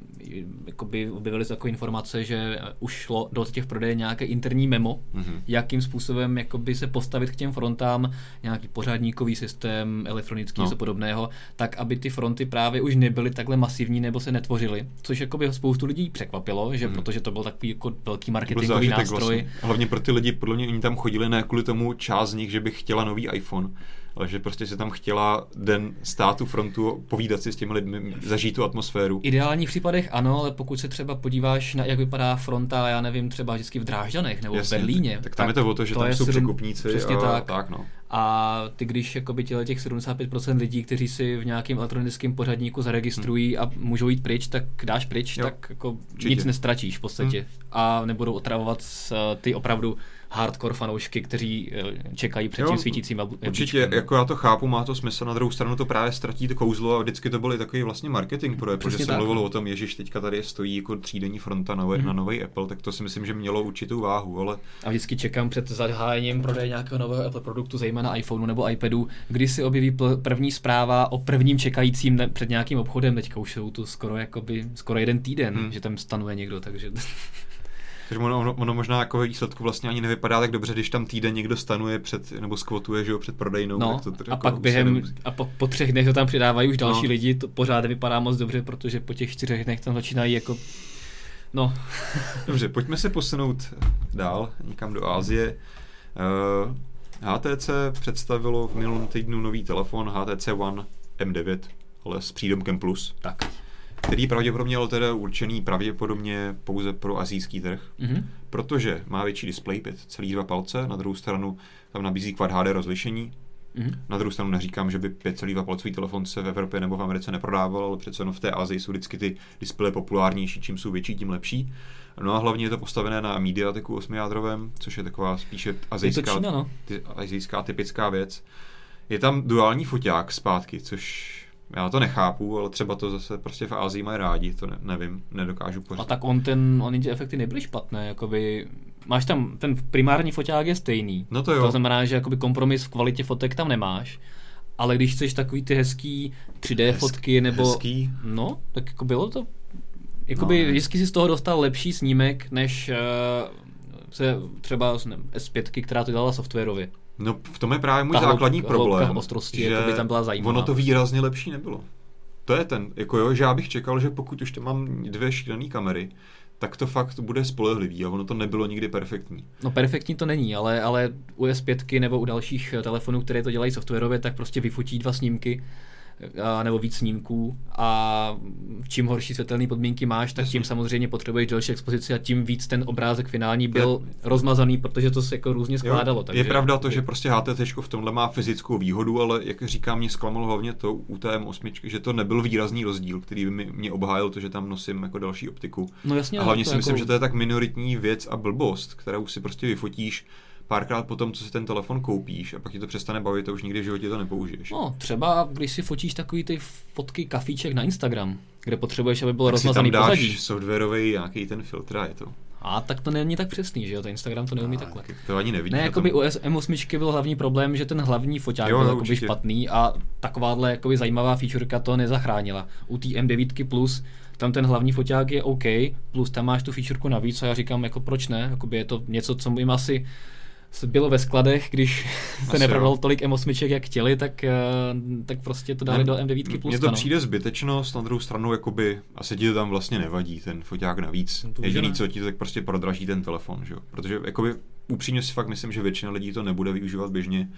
[0.66, 5.42] jakoby objevily se takové informace, že už šlo do těch prodejů nějaké interní memo, mm-hmm.
[5.49, 10.77] jakým způsobem jakoby se postavit k těm frontám, nějaký pořádníkový systém, elektronický, no.
[10.77, 15.53] podobného, tak aby ty fronty právě už nebyly takhle masivní nebo se netvořily, což jakoby
[15.53, 16.94] spoustu lidí překvapilo, že mm-hmm.
[16.94, 19.18] protože to byl takový jako velký marketingový nástroj.
[19.18, 19.51] Vlastně.
[19.62, 22.51] Hlavně pro ty lidi, podle mě oni tam chodili ne kvůli tomu část z nich,
[22.51, 23.71] že by chtěla nový iPhone,
[24.18, 28.54] ale že prostě se tam chtěla den státu frontu povídat si s těmi lidmi, zažít
[28.54, 29.20] tu atmosféru.
[29.20, 33.28] V ideálních případech ano, ale pokud se třeba podíváš na jak vypadá fronta, já nevím,
[33.28, 35.14] třeba vždycky v Drážďanech nebo Jasně, v Berlíně.
[35.14, 36.88] Tak, tak tam tak je to o to, že to tam jsou překupníci.
[36.88, 37.44] Přesně a, tak.
[37.44, 37.87] tak no.
[38.11, 43.54] A ty, když jakoby těle těch 75% lidí, kteří si v nějakém elektronickém pořadníku zaregistrují
[43.54, 43.64] hmm.
[43.64, 45.44] a můžou jít pryč, tak dáš pryč, jo.
[45.44, 47.38] tak jako nic nestratíš v podstatě.
[47.38, 47.48] Hmm.
[47.72, 48.85] A nebudou otravovat
[49.40, 49.96] ty opravdu
[50.31, 54.85] hardcore fanoušky, kteří eh, čekají před jo, tím svítícím Určitě, jako já to chápu, má
[54.85, 57.83] to smysl, na druhou stranu to právě ztratí to kouzlo a vždycky to byl takový
[57.83, 61.38] vlastně marketing pro Apple, že se mluvilo o tom, ježiš, teďka tady stojí jako třídenní
[61.38, 62.05] fronta na, mm-hmm.
[62.05, 64.59] na nový Apple, tak to si myslím, že mělo určitou váhu, ale...
[64.85, 69.49] A vždycky čekám před zahájením prodeje nějakého nového Apple produktu, zejména iPhoneu nebo iPadu, kdy
[69.49, 74.17] si objeví první zpráva o prvním čekajícím před nějakým obchodem, teďka už jsou tu skoro,
[74.17, 75.73] jakoby, skoro jeden týden, hmm.
[75.73, 76.91] že tam stanuje někdo, takže...
[78.09, 81.57] Takže ono, ono, možná jako výsledku vlastně ani nevypadá tak dobře, když tam týden někdo
[81.57, 83.79] stanuje před, nebo skvotuje, že jo, před prodejnou.
[83.79, 86.71] No, tak to a jako pak během, a po, po, třech dnech to tam přidávají
[86.71, 87.09] už další no.
[87.09, 90.57] lidi, to pořád vypadá moc dobře, protože po těch čtyřech dnech tam začínají jako
[91.55, 91.75] No.
[92.47, 93.75] Dobře, pojďme se posunout
[94.14, 95.57] dál, někam do Ázie.
[96.66, 96.77] Uh,
[97.23, 100.85] eh, HTC představilo v minulém týdnu nový telefon HTC One
[101.18, 101.59] M9,
[102.05, 103.14] ale s přídomkem Plus.
[103.21, 103.51] Tak
[104.00, 108.24] který pravděpodobně byl teda určený pravděpodobně pouze pro azijský trh, mm-hmm.
[108.50, 111.56] protože má větší display, pět celý dva palce, na druhou stranu
[111.92, 113.32] tam nabízí Quad HD rozlišení,
[113.78, 113.98] Mm-hmm.
[114.08, 117.32] Na druhou stranu neříkám, že by 5,2 palcový telefon se v Evropě nebo v Americe
[117.32, 121.14] neprodával, ale přece jenom v té Azii jsou vždycky ty displeje populárnější, čím jsou větší,
[121.14, 121.72] tím lepší.
[122.20, 126.34] No a hlavně je to postavené na Mediategu 8 jádrovém, což je taková spíše azijská,
[126.34, 126.70] Čína, no.
[126.84, 128.44] ty, azijská typická věc.
[129.08, 133.72] Je tam duální foťák zpátky, což já to nechápu, ale třeba to zase prostě v
[133.72, 136.02] Ázii mají rádi, to ne, nevím, nedokážu pořád.
[136.02, 138.66] A tak on ten, on ty efekty nebyly špatné, jakoby,
[139.07, 141.26] máš tam, ten primární foťák je stejný.
[141.31, 141.62] No to jo.
[141.62, 144.18] To znamená, že jakoby kompromis v kvalitě fotek tam nemáš.
[144.78, 147.66] Ale když chceš takový ty hezký 3D Hez, fotky nebo...
[147.66, 148.11] Hezký?
[148.24, 149.46] No, tak jako bylo to
[150.28, 150.70] Jakoby no.
[150.70, 153.57] vždycky si z toho dostal lepší snímek, než uh,
[154.11, 156.90] se třeba S5, která to dělala softwarově.
[157.18, 160.22] No v tom je právě můj Ta základní hloubka, problém, ostrosti, že by tam byla
[160.22, 160.50] zajímavá.
[160.50, 161.85] ono to výrazně lepší nebylo.
[162.44, 165.33] To je ten, jako jo, že já bych čekal, že pokud už tam mám dvě
[165.33, 166.09] šílené kamery,
[166.59, 169.44] tak to fakt bude spolehlivý a ono to nebylo nikdy perfektní.
[169.62, 173.70] No perfektní to není, ale, ale u S5 nebo u dalších telefonů, které to dělají
[173.72, 175.62] softwarově, tak prostě vyfotí dva snímky
[176.62, 178.37] nebo víc snímků a
[178.88, 182.85] čím horší světelné podmínky máš, tak tím samozřejmě potřebuješ další expozici a tím víc ten
[182.87, 186.20] obrázek finální byl je, rozmazaný, protože to se jako různě skládalo.
[186.20, 189.62] Jo, takže, je pravda to, že prostě HTC v tomhle má fyzickou výhodu, ale jak
[189.62, 193.50] říkám, mě zklamalo hlavně to u té M8, že to nebyl výrazný rozdíl, který by
[193.50, 195.87] mi, mě obhájil to, že tam nosím jako další optiku.
[196.04, 196.98] No jasně, a hlavně si myslím, jako...
[196.98, 200.26] že to je tak minoritní věc a blbost, kterou si prostě vyfotíš
[200.68, 203.52] párkrát po tom, co si ten telefon koupíš a pak ti to přestane bavit a
[203.52, 204.70] už nikdy v životě to nepoužiješ.
[204.70, 206.59] No, třeba když si fotíš takový ty
[206.94, 210.37] fotky kafíček na Instagram, kde potřebuješ, aby bylo rozmazaný tam dáš pozadí.
[210.37, 212.26] softwarový nějaký ten filtr a je to.
[212.62, 214.02] A tak to není tak přesný, že jo?
[214.02, 215.02] Ten Instagram to neumí a, takhle.
[215.26, 215.76] To ani nevidí.
[215.76, 219.68] Ne, jakoby u M8 byl hlavní problém, že ten hlavní foťák jo, byl jakoby špatný
[219.68, 222.66] a takováhle jakoby zajímavá featureka to nezachránila.
[222.87, 224.02] U té M9 Plus
[224.37, 225.64] tam ten hlavní foťák je OK,
[226.12, 228.48] plus tam máš tu featureku navíc a já říkám, jako proč ne?
[228.50, 230.07] Jakoby je to něco, co jim asi
[230.87, 232.07] bylo ve skladech, když
[232.50, 234.52] se neprodal tolik M8, jak chtěli, tak, eh,
[235.26, 236.92] tak prostě to dali ne, do M9 Mně to no.
[236.92, 241.44] přijde zbytečnost, na druhou stranu jakoby, asi ti to tam vlastně nevadí, ten foťák navíc.
[241.44, 243.81] No Jediný, co ti tak prostě prodraží ten telefon, že jo?
[243.90, 244.54] Protože jakoby
[244.88, 247.48] upřímně si fakt myslím, že většina lidí to nebude využívat běžně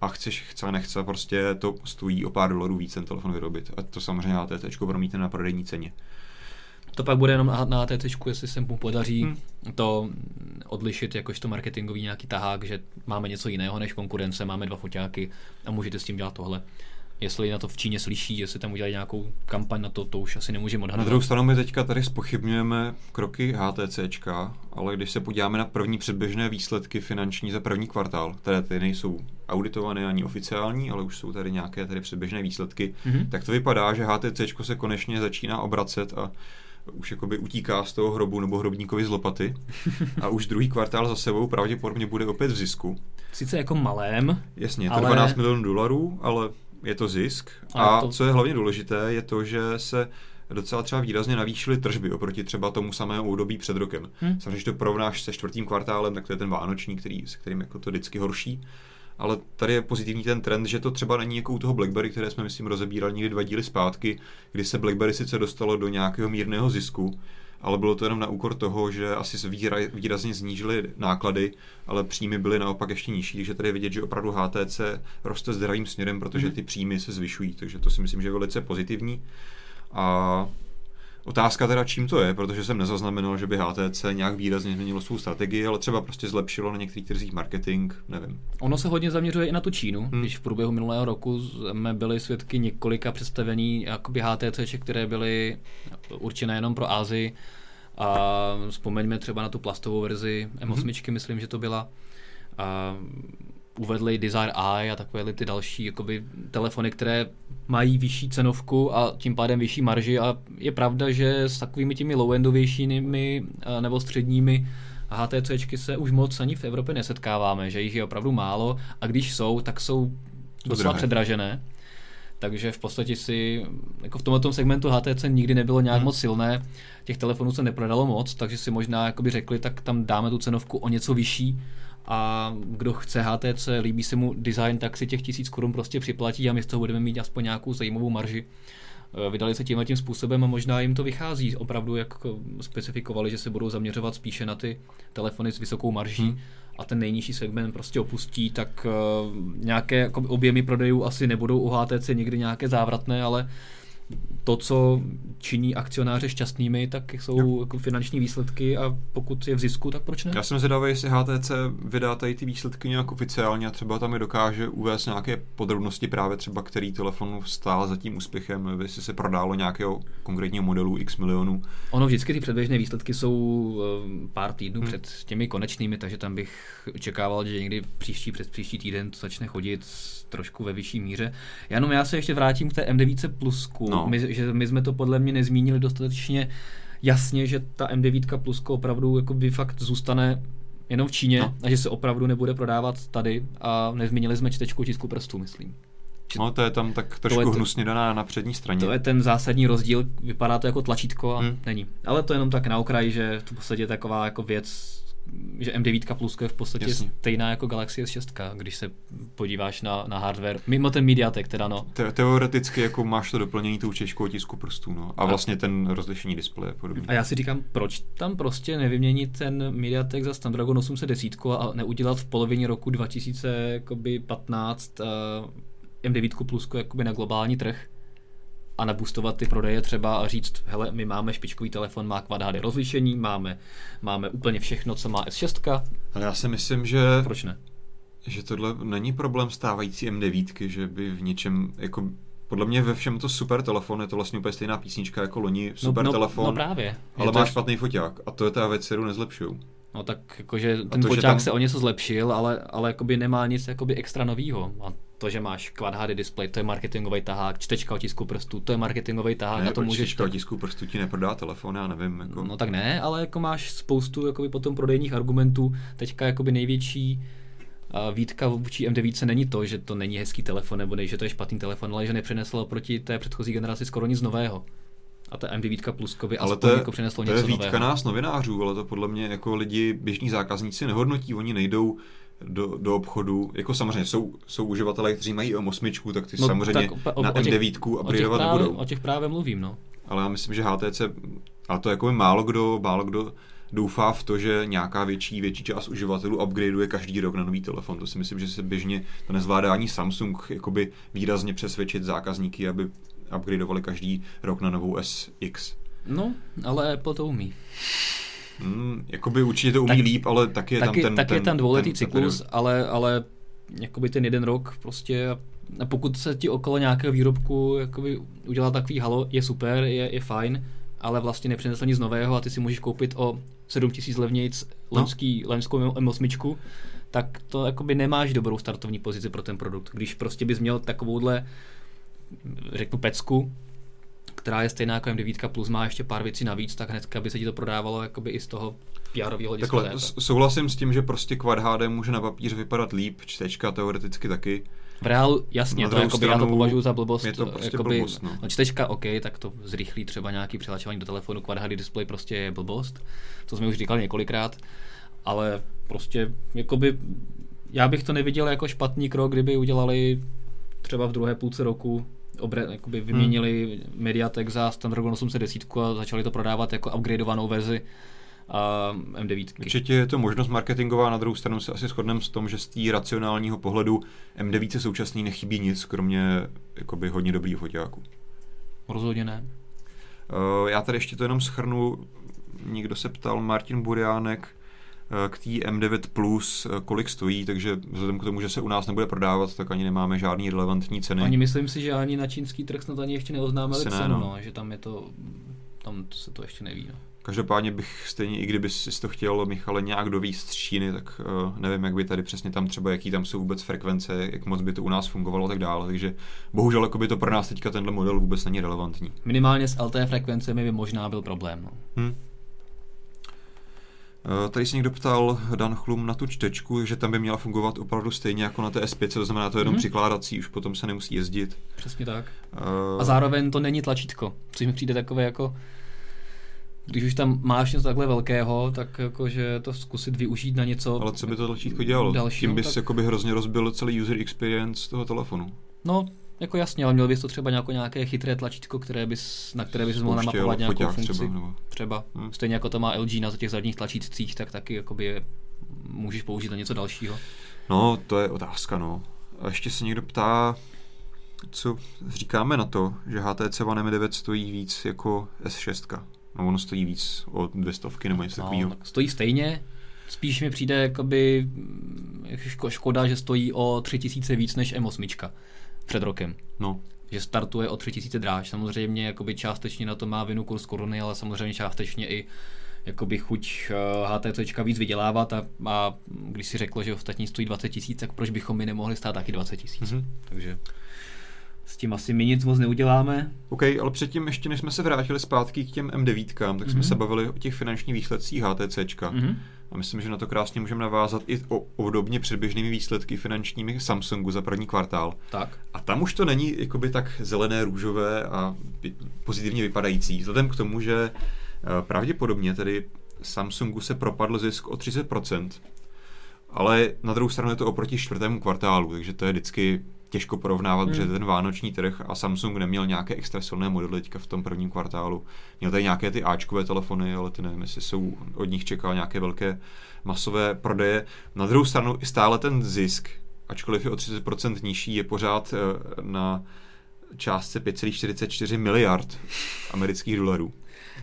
[0.00, 3.70] a chceš, chce, nechce, prostě to stojí o pár dolarů víc ten telefon vyrobit.
[3.76, 5.92] A to samozřejmě ATT promítne na prodejní ceně.
[6.96, 9.36] To pak bude jenom na ATC, jestli se mu podaří hmm.
[9.74, 10.10] to
[10.66, 15.30] odlišit jakožto marketingový nějaký tahák, že máme něco jiného než konkurence, máme dva foťáky
[15.66, 16.62] a můžete s tím dělat tohle.
[17.20, 20.36] Jestli na to v Číně slyší, jestli tam udělají nějakou kampaň na to, to už
[20.36, 21.04] asi nemůžeme odhadnout.
[21.04, 25.98] Na druhou stranu my teďka tady spochybňujeme kroky HTCčka, ale když se podíváme na první
[25.98, 31.32] předběžné výsledky finanční za první kvartál, které ty nejsou auditované ani oficiální, ale už jsou
[31.32, 33.28] tady nějaké tady předběžné výsledky, mm-hmm.
[33.28, 36.30] tak to vypadá, že HTCčko se konečně začíná obracet a
[36.92, 39.54] už jakoby utíká z toho hrobu nebo hrobníkovi z lopaty
[40.20, 42.96] a už druhý kvartál za sebou pravděpodobně bude opět v zisku.
[43.32, 44.42] Sice jako malém.
[44.56, 45.06] Jasně, to ale...
[45.06, 46.50] 12 milionů dolarů, ale
[46.84, 47.50] je to zisk.
[47.74, 48.08] A, to...
[48.08, 50.08] co je hlavně důležité, je to, že se
[50.50, 54.10] docela třeba výrazně navýšily tržby oproti třeba tomu samému období před rokem.
[54.20, 54.40] Hmm.
[54.40, 57.60] Samozřejmě, když to porovnáš se čtvrtým kvartálem, tak to je ten vánoční, který, s kterým
[57.60, 58.60] jako to vždycky horší
[59.18, 62.30] ale tady je pozitivní ten trend, že to třeba není jako u toho BlackBerry, které
[62.30, 64.20] jsme, myslím, rozebírali někdy dva díly zpátky,
[64.52, 67.18] kdy se BlackBerry sice dostalo do nějakého mírného zisku,
[67.60, 69.48] ale bylo to jenom na úkor toho, že asi se
[69.94, 71.52] výrazně snížily náklady,
[71.86, 74.80] ale příjmy byly naopak ještě nižší, takže tady je vidět, že opravdu HTC
[75.24, 76.54] roste zdravým směrem, protože mhm.
[76.54, 79.22] ty příjmy se zvyšují, takže to si myslím, že je velice pozitivní.
[79.92, 80.48] A
[81.26, 85.18] Otázka teda, čím to je, protože jsem nezaznamenal, že by HTC nějak výrazně změnilo svou
[85.18, 88.40] strategii, ale třeba prostě zlepšilo na některých trzích marketing, nevím.
[88.60, 90.20] Ono se hodně zaměřuje i na tu Čínu, hmm.
[90.20, 95.58] když v průběhu minulého roku jsme byli svědky několika představení jakoby HTC, které byly
[96.18, 97.34] určené jenom pro Ázii.
[97.98, 98.18] A
[98.70, 101.14] vzpomeňme třeba na tu plastovou verzi M8, hmm.
[101.14, 101.88] myslím, že to byla.
[102.58, 102.96] A
[103.78, 107.26] uvedli Desire Eye a takové ty další jakoby, telefony, které
[107.68, 112.14] mají vyšší cenovku a tím pádem vyšší marži a je pravda, že s takovými těmi
[112.14, 113.44] low-endovějšími
[113.80, 114.66] nebo středními
[115.10, 119.34] HTCčky se už moc ani v Evropě nesetkáváme, že jich je opravdu málo a když
[119.34, 120.12] jsou, tak jsou
[120.66, 120.96] docela Drahé.
[120.96, 121.62] předražené.
[122.38, 123.66] Takže v podstatě si,
[124.02, 126.04] jako v tomto segmentu HTC nikdy nebylo nějak hmm.
[126.04, 126.62] moc silné,
[127.04, 130.78] těch telefonů se neprodalo moc, takže si možná jakoby řekli, tak tam dáme tu cenovku
[130.78, 131.60] o něco vyšší,
[132.06, 136.50] a kdo chce HTC, líbí se mu design, tak si těch tisíc korun prostě připlatí
[136.50, 138.44] a my z toho budeme mít aspoň nějakou zajímavou marži.
[139.26, 141.56] E, vydali se tímhle tím způsobem a možná jim to vychází.
[141.56, 142.14] Opravdu, jak
[142.60, 144.80] specifikovali, že se budou zaměřovat spíše na ty
[145.12, 146.38] telefony s vysokou marží hmm.
[146.78, 152.08] a ten nejnižší segment prostě opustí, tak uh, nějaké objemy prodejů asi nebudou u HTC
[152.08, 153.48] někdy nějaké závratné, ale
[154.44, 155.02] to, co
[155.38, 160.24] činí akcionáře šťastnými, tak jsou jako finanční výsledky a pokud je v zisku, tak proč
[160.24, 160.32] ne?
[160.34, 161.50] Já jsem zvědavý, jestli HTC
[161.84, 166.36] vydá tady ty výsledky nějak oficiálně a třeba tam je dokáže uvést nějaké podrobnosti právě
[166.36, 171.62] třeba, který telefon stál za tím úspěchem, jestli se prodálo nějakého konkrétního modelu x milionů.
[171.90, 174.88] Ono vždycky ty předběžné výsledky jsou eh, pár týdnů hmm.
[174.88, 179.46] před těmi konečnými, takže tam bych očekával, že někdy příští před příští týden to začne
[179.46, 179.84] chodit
[180.28, 181.32] trošku ve vyšší míře.
[181.70, 183.90] Jenom já se ještě vrátím k té M9 Plusku.
[183.90, 184.06] No.
[184.08, 186.48] My, že my jsme to podle mě nezmínili dostatečně
[187.02, 190.42] jasně, že ta M9 Plusko opravdu by fakt zůstane
[190.88, 191.54] jenom v Číně no.
[191.62, 195.74] a že se opravdu nebude prodávat tady a nezmínili jsme čtečku tisku prstů, myslím.
[196.38, 198.80] No to je tam tak trošku to hnusně daná na přední straně.
[198.80, 201.58] To je ten zásadní rozdíl, vypadá to jako tlačítko a hmm.
[201.66, 201.86] není.
[202.06, 204.96] Ale to je jenom tak na okraji, že to v podstatě taková jako věc,
[205.58, 207.10] že M9 Plus je v podstatě Jasně.
[207.18, 208.90] stejná jako Galaxy S6, když se
[209.34, 210.60] podíváš na, na hardware.
[210.66, 211.86] Mimo ten Mediatek teda, no.
[211.92, 215.12] Te- teoreticky jako máš to doplnění tou češkou otisku prstů, no.
[215.16, 217.02] A, a vlastně ten rozlišení displeje podobně.
[217.08, 222.18] A já si říkám, proč tam prostě nevyměnit ten Mediatek za Snapdragon 810 a neudělat
[222.18, 225.06] v polovině roku 2015 uh,
[226.02, 227.86] M9 Plus jakoby na globální trh
[228.78, 232.60] a nabustovat ty prodeje třeba a říct, hele, my máme špičkový telefon, má Quad HD
[232.60, 233.58] rozlišení, máme,
[234.02, 235.82] máme úplně všechno, co má S6.
[236.14, 237.00] Ale já si myslím, že...
[237.24, 237.58] Proč ne?
[238.26, 242.10] Že tohle není problém stávající M9, že by v něčem, jako
[242.48, 245.70] podle mě ve všem to super telefon, je to vlastně úplně stejná písnička jako loni,
[245.70, 246.96] no, super no, no, telefon, no právě.
[247.16, 249.60] ale máš špatný foťák a to je ta věc, kterou nezlepšují.
[249.94, 251.40] No tak jakože ten to, foťák tam...
[251.40, 254.72] se o něco zlepšil, ale, ale jakoby nemá nic jakoby extra novýho.
[254.80, 258.72] A to, že máš Quad HD display, to je marketingový tahák, čtečka otisku prstů, to
[258.72, 259.64] je marketingový tahák.
[259.64, 262.20] Ne, a to můžeš čtečka otisku prstů ti neprodá telefon, já nevím.
[262.20, 262.44] Jako...
[262.44, 265.74] No tak ne, ale jako máš spoustu jakoby potom prodejních argumentů.
[265.96, 267.22] Teďka jakoby největší
[267.90, 271.24] a výtka vůči M9 není to, že to není hezký telefon nebo ne, že to
[271.24, 274.64] je špatný telefon, ale že nepřineslo proti té předchozí generaci skoro nic nového.
[275.28, 277.80] A ta M9 Pluskovi ale to je, jako přineslo to něco je výtka nového.
[277.80, 281.98] nás novinářů, ale to podle mě jako lidi, běžní zákazníci nehodnotí, oni nejdou
[282.44, 283.50] do, do obchodu.
[283.54, 287.34] Jako samozřejmě jsou, jsou uživatelé, kteří mají M8, tak ty no, samozřejmě tak o, na
[287.34, 288.76] o těch, M9 upgradeovat nebudou.
[288.76, 289.78] O těch právě mluvím, no.
[290.08, 291.02] Ale já myslím, že HTC,
[291.68, 293.32] a to jako málo kdo, málo kdo
[293.72, 297.98] doufá v to, že nějaká větší, větší část uživatelů upgradeuje každý rok na nový telefon.
[297.98, 302.90] To si myslím, že se běžně to nezvládá ani Samsung jakoby výrazně přesvědčit zákazníky, aby
[303.36, 305.74] upgradeovali každý rok na novou SX.
[306.06, 307.54] No, ale Apple to umí.
[308.58, 311.26] Hmm, jakoby určitě to umí tak, líp, ale tak je taky, tam ten...
[311.26, 313.24] Tak je ten dvouletý ten, cyklus, ten, ale, ale
[313.80, 318.98] jakoby ten jeden rok prostě a pokud se ti okolo nějakého výrobku jakoby udělá takový
[318.98, 320.64] halo, je super, je, je fajn,
[321.00, 325.50] ale vlastně nepřinesl nic nového a ty si můžeš koupit o 7000 levnějc lemský, no.
[325.50, 326.56] lemskou M8,
[327.10, 329.90] tak to jakoby nemáš dobrou startovní pozici pro ten produkt.
[329.92, 331.46] Když prostě bys měl takovouhle,
[332.72, 333.52] řeknu, pecku,
[334.46, 337.38] která je stejná jako M9 plus, má ještě pár věcí navíc, tak hnedka by se
[337.38, 338.76] ti to prodávalo jakoby i z toho
[339.14, 339.82] PR-ového hlediska.
[339.82, 344.28] Takhle, souhlasím s tím, že prostě Quad HD může na papíře vypadat líp, čtečka teoreticky
[344.28, 344.64] taky.
[345.02, 347.24] V reálu, jasně, na to jakoby, já to považuji za blbost.
[347.24, 348.38] Je to prostě jakoby, blbost, no.
[348.42, 348.48] no.
[348.48, 352.50] čtečka, OK, tak to zrychlí třeba nějaký přihlačování do telefonu, Quad HD display prostě je
[352.50, 353.04] blbost,
[353.46, 354.56] to jsme už říkali několikrát,
[355.24, 356.98] ale prostě, jakoby,
[357.70, 360.22] já bych to neviděl jako špatný krok, kdyby udělali
[360.82, 362.06] třeba v druhé půlce roku
[362.40, 364.02] obre, jakoby vyměnili hmm.
[364.02, 367.82] Mediatek za Snapdragon 810 a začali to prodávat jako upgradeovanou verzi
[368.48, 369.46] a M9.
[369.60, 372.66] Určitě je to možnost marketingová, na druhou stranu se asi shodneme s tom, že z
[372.66, 374.00] té racionálního pohledu
[374.38, 376.28] M9 současný nechybí nic, kromě
[376.76, 378.02] jakoby hodně dobrých foťáků.
[378.88, 379.46] Rozhodně ne.
[380.62, 382.06] Uh, já tady ještě to jenom schrnu.
[382.64, 384.55] Někdo se ptal, Martin Buriánek,
[385.28, 388.86] k té M9 Plus, eh, kolik stojí, takže vzhledem k tomu, že se u nás
[388.86, 391.22] nebude prodávat, tak ani nemáme žádný relevantní ceny.
[391.22, 394.18] Ani myslím si, že ani na čínský trh snad ani ještě neoznámili cenu, ne, no.
[394.20, 394.36] no.
[394.40, 395.10] že tam je to,
[395.84, 396.86] tam to se to ještě neví.
[396.92, 396.98] No.
[397.22, 401.58] Každopádně bych stejně, i kdyby si to chtěl, Michale, nějak dovíst z Číny, tak uh,
[401.58, 404.72] nevím, jak by tady přesně tam třeba, jaký tam jsou vůbec frekvence, jak moc by
[404.72, 405.86] to u nás fungovalo a tak dále.
[405.86, 406.14] Takže
[406.52, 409.12] bohužel jako by to pro nás teďka tenhle model vůbec není relevantní.
[409.24, 411.60] Minimálně s LTE frekvencemi by možná byl problém.
[411.62, 411.70] No.
[411.96, 412.16] Hmm.
[414.26, 417.78] Eh, tady se někdo ptal Dan Chlum na tu čtečku, že tam by měla fungovat
[417.78, 419.78] opravdu stejně jako na té S5, to znamená to jenom hmm.
[419.78, 421.56] přikládací, už potom se nemusí jezdit.
[421.76, 422.24] Přesně tak.
[422.52, 423.00] Uh...
[423.00, 425.54] A zároveň to není tlačítko, což mi přijde takové jako
[426.86, 431.12] když už tam máš něco takhle velkého, tak jakože to zkusit využít na něco Ale
[431.12, 432.12] co by to tlačítko dělalo?
[432.12, 432.76] Dalšího, Tím bys tak...
[432.76, 435.52] jakoby hrozně rozbil celý user experience toho telefonu.
[435.84, 436.06] No,
[436.40, 439.86] jako jasně, ale měl bys to třeba nějako, nějaké chytré tlačítko, které bys, na které
[439.86, 441.12] bys mohl namapovat nějakou funkci.
[441.12, 441.54] Třeba, nebo...
[441.68, 442.04] třeba.
[442.14, 442.32] Hmm.
[442.32, 445.24] Stejně jako to má LG na těch zadních tlačítcích, tak taky jakoby je,
[445.88, 447.18] můžeš použít na něco dalšího.
[447.70, 449.02] No, to je otázka, no.
[449.40, 450.56] A ještě se někdo ptá,
[451.50, 451.76] co
[452.08, 456.02] říkáme na to, že HTC One M9 stojí víc jako S6?
[456.38, 458.76] No ono stojí víc o dvě stovky nebo něco no, takového.
[458.82, 459.62] Stojí stejně,
[460.08, 462.26] spíš mi přijde jakoby mm,
[462.68, 465.30] škoda, že stojí o tři tisíce víc než M8
[465.86, 466.34] před rokem.
[466.60, 466.80] No.
[467.10, 468.48] Že startuje o tři tisíce dráž.
[468.48, 472.26] Samozřejmě jakoby částečně na to má vinu kurz koruny, ale samozřejmě částečně i
[472.86, 473.70] jakoby chuť
[474.06, 478.12] HTC eh, víc vydělávat a, a když si řeklo, že ostatní stojí 20 tisíc, tak
[478.12, 479.92] proč bychom my nemohli stát taky 20 tisíc?
[479.92, 480.04] Mm-hmm.
[480.24, 480.58] Takže
[481.64, 483.32] s tím asi my nic moc neuděláme.
[483.48, 486.64] OK, ale předtím ještě než jsme se vrátili zpátky k těm M9, tak mm-hmm.
[486.64, 486.82] jsme mhm.
[486.82, 488.78] se bavili o těch finančních výsledcích HTC.
[488.78, 489.36] Mm-hmm.
[489.70, 494.30] A myslím, že na to krásně můžeme navázat i o obdobně předběžnými výsledky finančními Samsungu
[494.30, 495.14] za první kvartál.
[495.30, 495.58] Tak.
[495.74, 498.54] A tam už to není jakoby tak zelené, růžové a
[499.24, 500.18] pozitivně vypadající.
[500.18, 502.84] Vzhledem k tomu, že eh, pravděpodobně tedy
[503.22, 505.50] Samsungu se propadl zisk o 30%,
[506.50, 509.84] ale na druhou stranu je to oproti čtvrtému kvartálu, takže to je vždycky
[510.16, 510.88] těžko porovnávat, hmm.
[510.88, 514.70] protože ten vánoční trh a Samsung neměl nějaké extra silné modely teďka v tom prvním
[514.70, 515.24] kvartálu.
[515.60, 519.20] Měl tady nějaké ty Ačkové telefony, ale ty nevím, jestli jsou od nich čekal nějaké
[519.20, 519.60] velké
[520.04, 521.06] masové prodeje.
[521.34, 523.08] Na druhou stranu i stále ten zisk,
[523.48, 526.42] ačkoliv je o 30% nižší, je pořád eh, na
[527.16, 529.18] částce 5,44 miliard
[529.70, 530.52] amerických dolarů.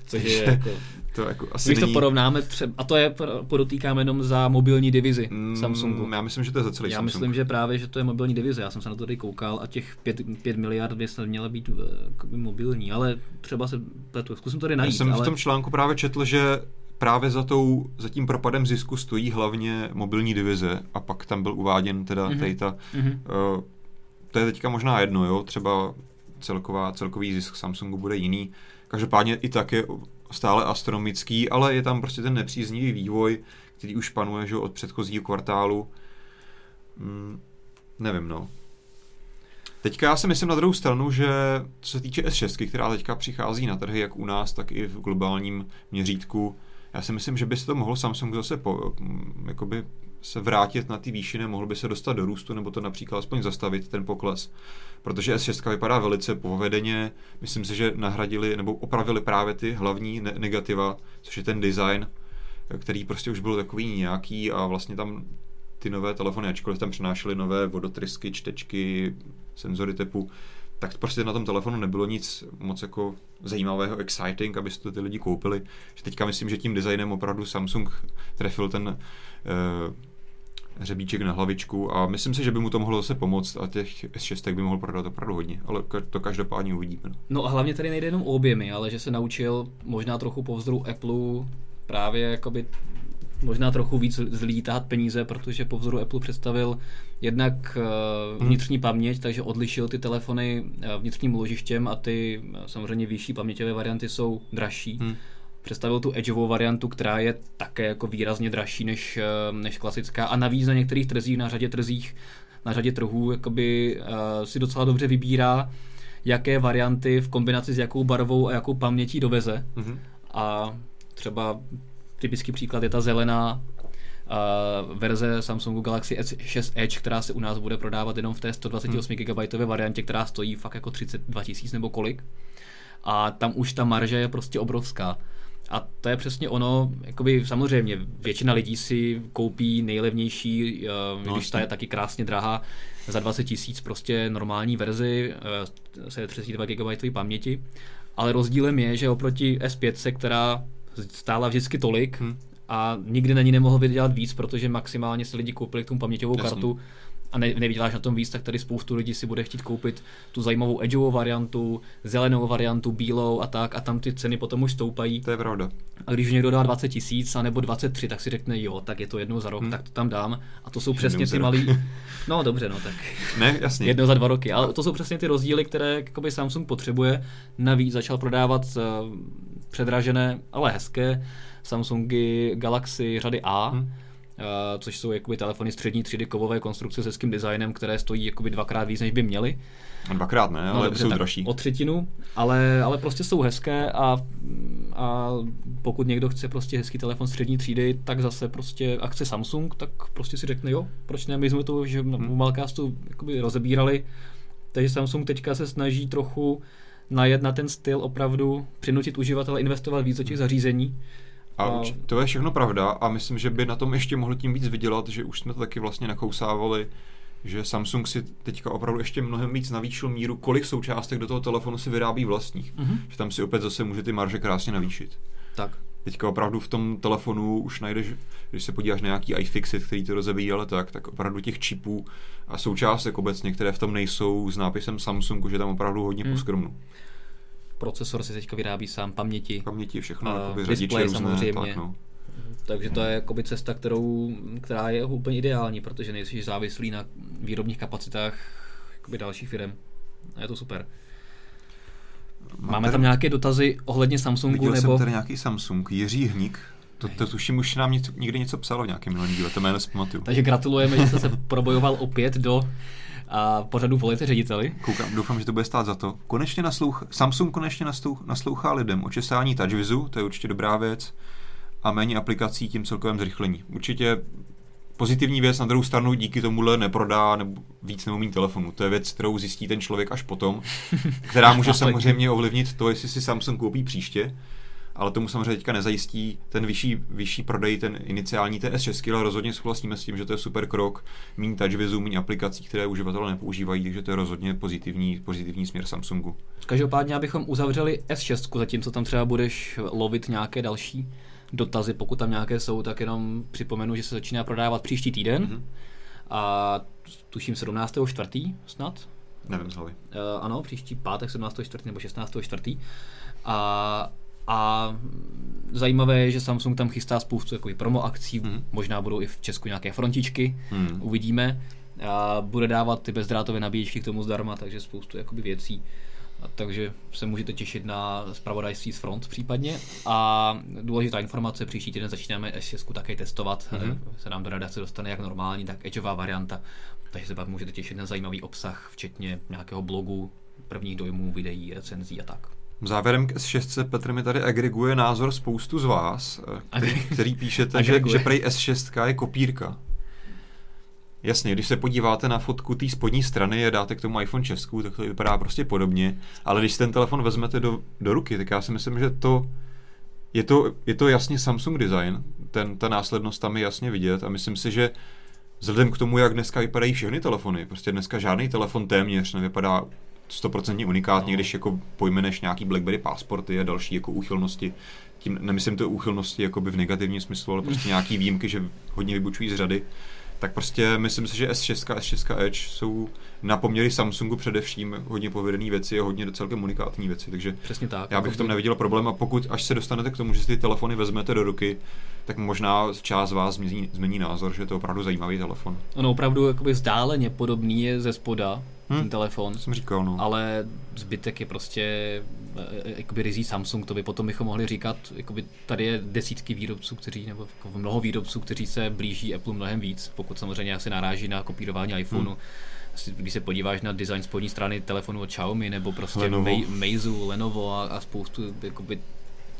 [0.08, 0.70] Což je jako
[1.16, 1.94] to jako asi Když není...
[1.94, 3.16] to porovnáme třeba, a to je,
[3.48, 6.10] podotýkáme jenom za mobilní divizi mm, Samsungu.
[6.14, 7.22] Já myslím, že to je za celý Já Samsung.
[7.22, 8.62] myslím, že právě, že to je mobilní divize.
[8.62, 11.50] Já jsem se na to tady koukal a těch 5, 5 miliard by snad měla
[11.50, 11.76] být uh,
[12.32, 13.82] mobilní, ale třeba se
[14.12, 14.36] pletu.
[14.36, 14.94] Zkusím to tady najít.
[14.94, 15.22] Já jsem ale...
[15.22, 16.62] v tom článku právě četl, že
[16.98, 21.54] právě za, tou, za tím propadem zisku stojí hlavně mobilní divize a pak tam byl
[21.54, 22.40] uváděn teda mm-hmm.
[22.40, 23.20] tady ta, mm-hmm.
[23.56, 23.64] uh,
[24.32, 25.94] to je teďka možná jedno, jo, třeba
[26.40, 28.52] celková, celkový zisk Samsungu bude jiný.
[28.94, 29.86] Každopádně i tak je
[30.32, 33.44] stále astronomický, ale je tam prostě ten nepříznivý vývoj,
[33.78, 35.88] který už panuje že, od předchozího kvartálu.
[36.98, 37.42] Hmm,
[38.00, 38.50] nevím, no.
[39.82, 41.28] Teďka já si myslím na druhou stranu, že
[41.82, 45.00] co se týče S6, která teďka přichází na trhy jak u nás, tak i v
[45.00, 46.56] globálním měřítku,
[46.94, 48.94] já si myslím, že by se to mohlo Samsung zase po,
[49.48, 49.84] jakoby
[50.24, 53.44] se vrátit na ty výšiny, mohl by se dostat do růstu, nebo to například aspoň
[53.44, 54.52] zastavit, ten pokles.
[55.02, 57.12] Protože S6 vypadá velice povedeně,
[57.42, 62.08] myslím si, že nahradili nebo opravili právě ty hlavní ne- negativa, což je ten design,
[62.78, 65.26] který prostě už byl takový nějaký a vlastně tam
[65.80, 69.16] ty nové telefony, ačkoliv tam přinášely nové vodotrysky, čtečky,
[69.56, 70.30] senzory typu,
[70.80, 75.20] tak prostě na tom telefonu nebylo nic moc jako zajímavého, exciting, aby to ty lidi
[75.20, 75.62] koupili.
[75.96, 77.90] Že teďka myslím, že tím designem opravdu Samsung
[78.36, 79.94] trefil ten uh,
[80.80, 84.04] hřebíček na hlavičku a myslím si, že by mu to mohlo zase pomoct a těch
[84.04, 87.02] S6 by mohl prodat opravdu hodně, ale to každopádně uvidíme.
[87.04, 87.16] No.
[87.30, 90.58] no a hlavně tady nejde jenom o objemy, ale že se naučil možná trochu po
[90.58, 91.46] vzoru Apple
[91.86, 92.66] právě jakoby
[93.44, 96.78] možná trochu víc zlítat peníze, protože po vzoru Apple představil
[97.22, 97.78] jednak
[98.40, 98.82] uh, vnitřní hmm.
[98.82, 104.10] paměť, takže odlišil ty telefony uh, vnitřním ložištěm a ty uh, samozřejmě vyšší paměťové varianty
[104.10, 104.98] jsou dražší.
[105.02, 105.16] Hmm
[105.64, 110.36] představil tu edgeovou variantu, která je také jako výrazně dražší než, eh, než klasická a
[110.36, 112.16] navíc na některých trzích, na řadě trzích,
[112.66, 115.70] na řadě trhů jakoby, uh, si docela dobře vybírá,
[116.26, 119.66] jaké varianty v kombinaci s jakou barvou a jakou pamětí doveze.
[119.76, 119.98] Mm-hmm.
[120.34, 120.78] A
[121.14, 121.60] třeba
[122.20, 123.62] typický příklad je ta zelená
[124.84, 128.54] uh, verze Samsungu Galaxy S6 Edge, která se u nás bude prodávat jenom v té
[128.54, 129.26] 128 hmm.
[129.26, 132.24] GB variantě, která stojí fakt jako 32 tisíc nebo kolik.
[133.04, 135.18] A tam už ta marže je prostě obrovská.
[135.74, 141.50] A to je přesně ono, jakoby samozřejmě většina lidí si koupí nejlevnější, uh, no, když
[141.50, 142.62] ta je taky krásně drahá,
[143.08, 145.34] za 20 tisíc prostě normální verzi
[145.98, 147.62] uh, se 32 GB paměti,
[148.18, 150.64] ale rozdílem je, že oproti S5, která
[151.12, 152.38] stála vždycky tolik, hmm.
[152.70, 156.36] a nikdy na ní nemohl vydělat víc, protože maximálně si lidi koupili k tomu paměťovou
[156.38, 156.50] Jasně.
[156.50, 156.80] kartu,
[157.34, 160.42] a ne, nevyděláš na tom víc, tak tady spoustu lidí si bude chtít koupit tu
[160.42, 165.22] zajímavou edgeovou variantu, zelenou variantu, bílou a tak a tam ty ceny potom už stoupají.
[165.22, 165.70] To je pravda.
[166.08, 169.20] A když někdo dá 20 tisíc nebo 23, tak si řekne jo, tak je to
[169.20, 169.72] jednou za rok, hmm.
[169.72, 170.40] tak to tam dám.
[170.66, 171.68] A to jsou jednou přesně ty malý.
[172.28, 172.94] No dobře, no tak.
[173.40, 173.88] Ne, jasně.
[173.88, 174.52] Jedno za dva roky.
[174.52, 177.24] Ale to jsou přesně ty rozdíly, které jakoby Samsung potřebuje.
[177.58, 178.84] Navíc začal prodávat uh,
[179.70, 181.28] předražené, ale hezké
[181.64, 183.70] Samsungy Galaxy řady A.
[183.70, 183.94] Hmm
[184.80, 188.84] což jsou jakoby telefony střední třídy kovové konstrukce se hezkým designem, které stojí jakoby dvakrát
[188.84, 189.60] víc, než by měly.
[190.14, 191.46] Dvakrát ne, ale no, jsou dražší.
[191.46, 194.18] O třetinu, ale, ale prostě jsou hezké a,
[194.94, 195.32] a
[195.82, 199.90] pokud někdo chce prostě hezký telefon střední třídy, tak zase prostě a chce Samsung, tak
[200.14, 202.32] prostě si řekne jo, proč ne, my jsme to že hmm.
[202.32, 204.06] u Malcastu jakoby rozebírali,
[204.72, 206.62] takže Samsung teďka se snaží trochu
[207.10, 210.96] najet na ten styl opravdu, přinutit uživatele investovat víc do těch zařízení,
[211.58, 211.84] a no.
[212.06, 215.08] to je všechno pravda a myslím, že by na tom ještě mohli tím víc vydělat,
[215.08, 216.88] že už jsme to taky vlastně nakousávali
[217.44, 221.78] že Samsung si teďka opravdu ještě mnohem víc navýšil míru, kolik součástek do toho telefonu
[221.78, 222.74] si vyrábí vlastních.
[222.74, 222.98] Mm-hmm.
[223.10, 225.20] Že tam si opět zase může ty marže krásně navýšit.
[225.56, 225.72] Tak.
[226.04, 228.08] Teďka opravdu v tom telefonu už najdeš,
[228.52, 232.06] když se podíváš na nějaký iFixit, který to rozebíjí, ale tak, tak opravdu těch čipů
[232.48, 236.34] a součástek obecně, které v tom nejsou s nápisem Samsung, že tam opravdu hodně hmm.
[236.34, 236.76] poskromnu.
[237.84, 239.62] Procesor si teďka vyrábí sám paměti.
[239.66, 241.54] Paměti, všechno, uh, display různé, samozřejmě.
[241.54, 241.96] Tak, no.
[242.66, 247.06] Takže to je jakoby cesta, kterou, která je úplně ideální, protože nejsi závislý na
[247.42, 248.34] výrobních kapacitách
[248.94, 249.74] jakoby dalších firm.
[250.36, 250.86] A je to super.
[252.60, 254.54] Máme tam nějaké dotazy ohledně Samsungu?
[254.54, 254.92] Viděl nebo...
[254.92, 256.60] jsem tady nějaký Samsung, Jiří Hník,
[256.98, 259.80] to, to tuším, už nám něco, někdy něco psalo v nějakém minulém díle, to jméno
[259.80, 260.24] zpamatuju.
[260.24, 262.62] Takže gratulujeme, že jste se probojoval opět do
[263.30, 264.76] a pořadu volejte řediteli.
[264.82, 266.18] Koukám, doufám, že to bude stát za to.
[266.28, 269.04] Konečně naslouch, Samsung konečně naslouch, naslouchá lidem.
[269.04, 271.14] Očesání TouchWizu, to je určitě dobrá věc.
[271.84, 273.64] A méně aplikací tím celkovém zrychlení.
[273.74, 274.22] Určitě
[274.98, 278.72] pozitivní věc, na druhou stranu díky tomuhle neprodá nebo víc neumí telefonu.
[278.72, 280.62] To je věc, kterou zjistí ten člověk až potom,
[281.22, 284.36] která může samozřejmě ovlivnit to, jestli si Samsung koupí příště,
[284.96, 289.98] ale tomu samozřejmě teďka nezajistí ten vyšší, vyšší prodej, ten iniciální TS6, ale rozhodně souhlasíme
[289.98, 291.06] s tím, že to je super krok,
[291.38, 296.36] méně touchvizu, méně aplikací, které uživatelé nepoužívají, takže to je rozhodně pozitivní, pozitivní směr Samsungu.
[296.66, 301.08] Každopádně, abychom uzavřeli S6, zatímco tam třeba budeš lovit nějaké další
[301.54, 305.46] dotazy, pokud tam nějaké jsou, tak jenom připomenu, že se začíná prodávat příští týden.
[305.46, 305.62] Mm-hmm.
[306.30, 306.82] A
[307.30, 308.56] tuším 17.4.
[308.66, 309.08] snad.
[309.50, 309.92] Nevím z hlavy.
[309.92, 311.80] Uh, ano, příští pátek 17.4.
[311.86, 312.80] nebo 16.4.
[313.46, 314.12] A,
[314.48, 314.90] a
[315.72, 318.64] zajímavé je, že Samsung tam chystá spoustu jakoby, promo akcí, mm.
[318.72, 320.98] možná budou i v Česku nějaké frontičky, mm.
[321.02, 321.62] uvidíme.
[322.08, 325.84] A bude dávat ty bezdrátové nabíječky k tomu zdarma, takže spoustu jakoby, věcí
[326.56, 329.80] takže se můžete těšit na zpravodajství z front případně.
[330.06, 333.98] A důležitá informace, příští týden začínáme S6 také testovat, mm-hmm.
[334.18, 336.62] se nám do redakce dostane jak normální, tak edgeová varianta,
[337.12, 340.32] takže se pak můžete těšit na zajímavý obsah, včetně nějakého blogu,
[340.68, 342.48] prvních dojmů, videí, recenzí a tak.
[342.88, 347.84] Závěrem k S6 Petr mi tady agreguje názor spoustu z vás, eh, který, který píšete,
[347.84, 349.78] že, že prej S6 je kopírka.
[351.24, 354.84] Jasně, když se podíváte na fotku té spodní strany a dáte k tomu iPhone Česku,
[354.84, 358.62] tak to vypadá prostě podobně, ale když ten telefon vezmete do, do ruky, tak já
[358.62, 359.48] si myslím, že to
[360.34, 364.30] je to, je to jasně Samsung design, ten, ta následnost tam je jasně vidět a
[364.30, 364.92] myslím si, že
[365.60, 369.86] vzhledem k tomu, jak dneska vypadají všechny telefony, prostě dneska žádný telefon téměř nevypadá
[370.34, 371.38] stoprocentně unikátně, no.
[371.38, 374.74] když jako pojmeneš nějaký BlackBerry pasporty a další jako úchylnosti,
[375.20, 378.64] tím nemyslím to úchylnosti jako by v negativním smyslu, ale prostě nějaký výjimky, že
[378.94, 379.84] hodně vybučují z řady,
[380.44, 383.10] tak prostě myslím si, že S6 a S6 Edge jsou
[383.44, 388.12] na poměry Samsungu především hodně povedené věci a hodně celkem unikátní věci, takže Přesně tak.
[388.12, 390.48] já bych v tom neviděl problém a pokud až se dostanete k tomu, že si
[390.48, 391.78] ty telefony vezmete do ruky,
[392.26, 395.78] tak možná část vás změní, změní názor, že je to opravdu zajímavý telefon.
[395.96, 398.64] Ono opravdu jakoby vzdáleně podobný je ze spoda,
[398.94, 399.58] hmm, ten telefon.
[399.58, 400.18] Jsem říkal, no.
[400.20, 400.66] Ale
[400.96, 401.82] zbytek je prostě
[402.58, 406.96] eh, jakoby rizí Samsung, to by potom bychom mohli říkat, jakoby tady je desítky výrobců,
[406.96, 411.28] kteří, nebo jako mnoho výrobců, kteří se blíží Apple mnohem víc, pokud samozřejmě asi naráží
[411.28, 412.32] na kopírování iPhoneu.
[412.32, 412.40] Hmm
[413.06, 416.58] když se podíváš na design spodní strany telefonu od Xiaomi nebo prostě Lenovo.
[416.68, 419.00] Meizu, Lenovo a, a spoustu jakoby,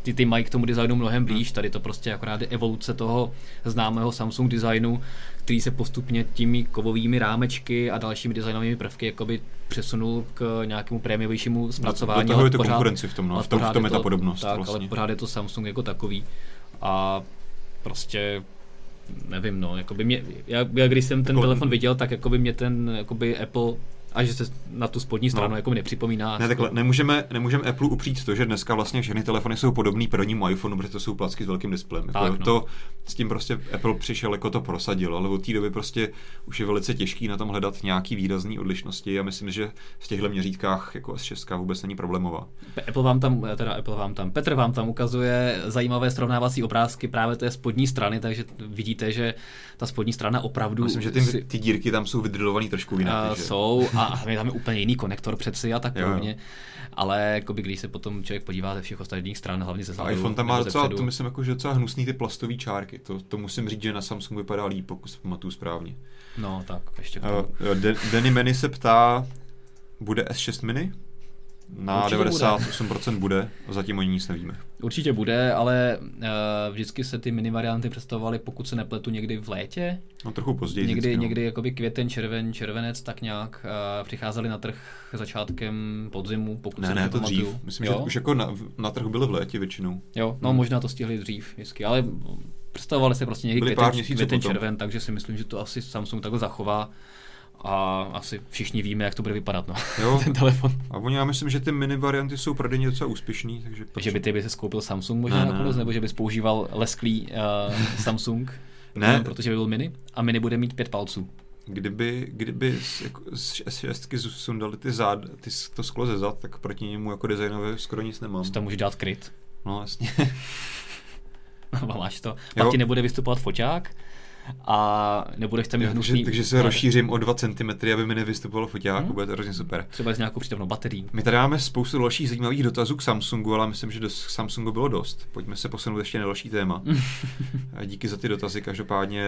[0.04, 3.32] ty, ty mají k tomu designu mnohem blíž, tady to prostě akorát je evoluce toho
[3.66, 5.02] známého Samsung designu,
[5.38, 11.72] který se postupně těmi kovovými rámečky a dalšími designovými prvky jakoby přesunul k nějakému prémiovějšímu
[11.72, 12.28] zpracování.
[12.28, 14.42] Do toho je to konkurenci v tom, no, v tom, v tom je ta podobnost.
[14.42, 14.80] Tak, vlastně.
[14.80, 16.24] ale pořád je to Samsung jako takový
[16.82, 17.22] a
[17.84, 18.44] prostě
[19.30, 22.96] nevím, no, jakoby mě, já, já když jsem ten telefon viděl, tak jakoby mě ten
[22.98, 23.74] jakoby Apple
[24.16, 25.56] a že se na tu spodní stranu no.
[25.56, 26.38] jako nepřipomíná.
[26.38, 30.50] Ne, takhle, nemůžeme, nemůžeme Apple upřít to, že dneska vlastně všechny telefony jsou podobný prvnímu
[30.50, 32.08] iPhoneu, protože to jsou placky s velkým displejem.
[32.08, 32.46] Jako tak, no.
[32.46, 32.66] to,
[33.06, 36.12] s tím prostě Apple přišel, jako to prosadil, ale od té doby prostě
[36.46, 40.30] už je velice těžký na tom hledat nějaký výrazný odlišnosti a myslím, že v těchto
[40.30, 42.48] měřítkách jako S6 vůbec není problémová.
[42.88, 47.36] Apple vám tam, teda Apple vám tam, Petr vám tam ukazuje zajímavé srovnávací obrázky právě
[47.36, 49.34] té spodní strany, takže vidíte, že
[49.84, 50.84] ta spodní strana opravdu...
[50.84, 51.44] Myslím, že ty, si...
[51.44, 53.32] ty dírky tam jsou vydrilované trošku jinak.
[53.32, 56.38] Uh, jsou a tam je úplně jiný konektor přeci a tak podobně.
[56.94, 60.36] Ale jakoby, když se potom člověk podívá ze všech ostatních stran, hlavně ze zádu, iPhone
[60.36, 63.00] tam má docela, to myslím, jako, že docela hnusný ty plastové čárky.
[63.00, 65.96] To, to musím říct, že na Samsung vypadá líp, pokud si pamatuju správně.
[66.38, 67.78] No, tak ještě k uh,
[68.12, 69.28] Denny Many se ptá,
[70.00, 70.92] bude S6 mini?
[71.78, 73.20] Na Určitě 98% bude.
[73.20, 74.54] bude, zatím o ní nic nevíme.
[74.82, 76.18] Určitě bude, ale uh,
[76.72, 80.02] vždycky se ty mini varianty představovaly, pokud se nepletu, někdy v létě.
[80.26, 80.88] No trochu později.
[80.88, 81.24] Někdy, vždycky, no.
[81.24, 84.76] někdy jakoby květen, červen, červenec, tak nějak uh, přicházeli na trh
[85.14, 87.64] začátkem podzimu, pokud ne, se ne, to dřív.
[87.64, 87.94] Myslím, jo?
[87.94, 90.02] že už jako na, na trh byly v létě většinou.
[90.16, 90.58] Jo, no hmm.
[90.58, 92.06] možná to stihli dřív, vždycky, ale
[92.72, 96.40] představovali se prostě někdy květen, květen červen, takže si myslím, že to asi Samsung takhle
[96.40, 96.90] zachová
[97.62, 100.22] a asi všichni víme, jak to bude vypadat, no, jo.
[100.24, 100.72] ten telefon.
[100.92, 103.86] A oni, já myslím, že ty mini varianty jsou prodejně docela úspěšný, takže...
[103.86, 104.04] Proč?
[104.04, 105.80] Že by ty by se skoupil Samsung možná ne, nakonec, ne.
[105.80, 107.28] nebo že bys používal lesklý
[107.68, 108.52] uh, Samsung,
[108.96, 109.22] ne.
[109.24, 111.30] protože by byl mini a mini bude mít pět palců.
[111.66, 116.58] Kdyby, kdyby z, jako, z S6 sundali ty zád, ty, to sklo ze zad, tak
[116.58, 118.44] proti němu jako designově skoro nic nemám.
[118.44, 119.32] To může dát kryt.
[119.66, 120.10] No, jasně.
[121.82, 122.36] no, máš to.
[122.56, 122.72] Pak jo.
[122.72, 123.96] ti nebude vystupovat foťák,
[124.66, 126.24] a nebudeš tam mít hnusný...
[126.24, 129.14] Takže, takže se rozšířím o 2 cm, aby mi nevystupovalo foťák, hmm.
[129.14, 129.86] bude to hrozně super.
[129.90, 131.06] Třeba s nějakou přítomnou baterií.
[131.14, 134.88] My tady máme spoustu dalších zajímavých dotazů k Samsungu, ale myslím, že do Samsungu bylo
[134.88, 135.28] dost.
[135.32, 136.84] Pojďme se posunout ještě na další téma.
[137.86, 139.26] díky za ty dotazy, každopádně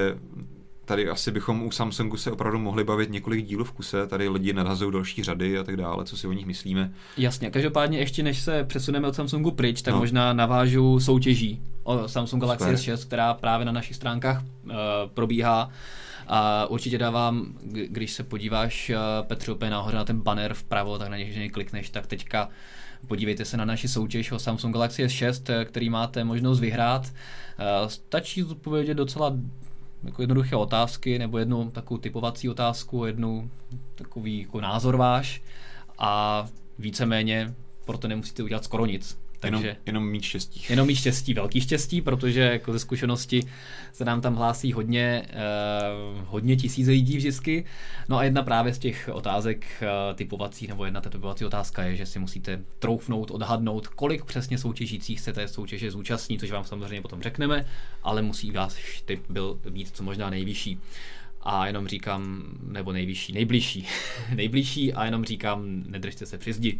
[0.86, 4.54] tady asi bychom u Samsungu se opravdu mohli bavit několik dílů v kuse, tady lidi
[4.54, 6.94] nadhazují další řady a tak dále, co si o nich myslíme.
[7.18, 10.00] Jasně, každopádně ještě než se přesuneme od Samsungu pryč, tak no.
[10.00, 14.72] možná navážu soutěží o Samsung Galaxy S6, která právě na našich stránkách uh,
[15.14, 15.70] probíhá.
[16.28, 21.10] A určitě dávám, když se podíváš, uh, Petře, úplně nahoře na ten banner vpravo, tak
[21.10, 22.50] na něj klikneš, tak teďka
[23.08, 27.14] podívejte se na naši soutěž o Samsung Galaxy S6, eh, který máte možnost vyhrát.
[27.88, 29.34] Stačí odpovědět docela
[30.04, 33.52] jako jednoduché otázky nebo jednu takovou typovací otázku, jednu
[33.96, 35.41] takový jako názor váš
[35.98, 36.46] a
[36.80, 37.54] víceméně
[37.86, 39.25] proto nemusíte udělat skoro nic.
[39.52, 40.66] Takže jenom, jenom mít štěstí.
[40.70, 43.43] Jenom mít štěstí, velký štěstí, protože jako ze zkušenosti
[43.91, 47.66] se nám tam hlásí hodně, uh, hodně tisíc lidí vždycky.
[48.10, 52.06] No a jedna právě z těch otázek uh, typovací, nebo jedna typovací otázka je, že
[52.06, 57.22] si musíte troufnout, odhadnout, kolik přesně soutěžících se té soutěže zúčastní, což vám samozřejmě potom
[57.22, 57.66] řekneme,
[58.04, 60.80] ale musí vás typ byl být co možná nejvyšší
[61.46, 63.88] a jenom říkám, nebo nejvyšší, nejbližší,
[64.36, 66.80] nejbližší a jenom říkám, nedržte se při zdi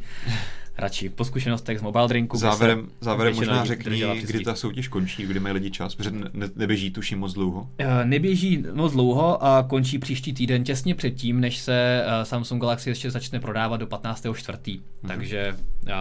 [0.78, 2.38] radši po zkušenostech z mobile drinku.
[2.38, 6.92] Závěrem, závěrem možná řekni, kdy ta soutěž končí, kdy mají lidi čas, protože ne, neběží
[6.92, 7.70] tuším moc dlouho.
[7.78, 12.90] Eh, neběží moc dlouho a končí příští týden těsně předtím, než se eh, Samsung Galaxy
[12.90, 14.80] ještě začne prodávat do 15.4.
[15.06, 15.18] Mhm.
[15.18, 15.92] Takže uh,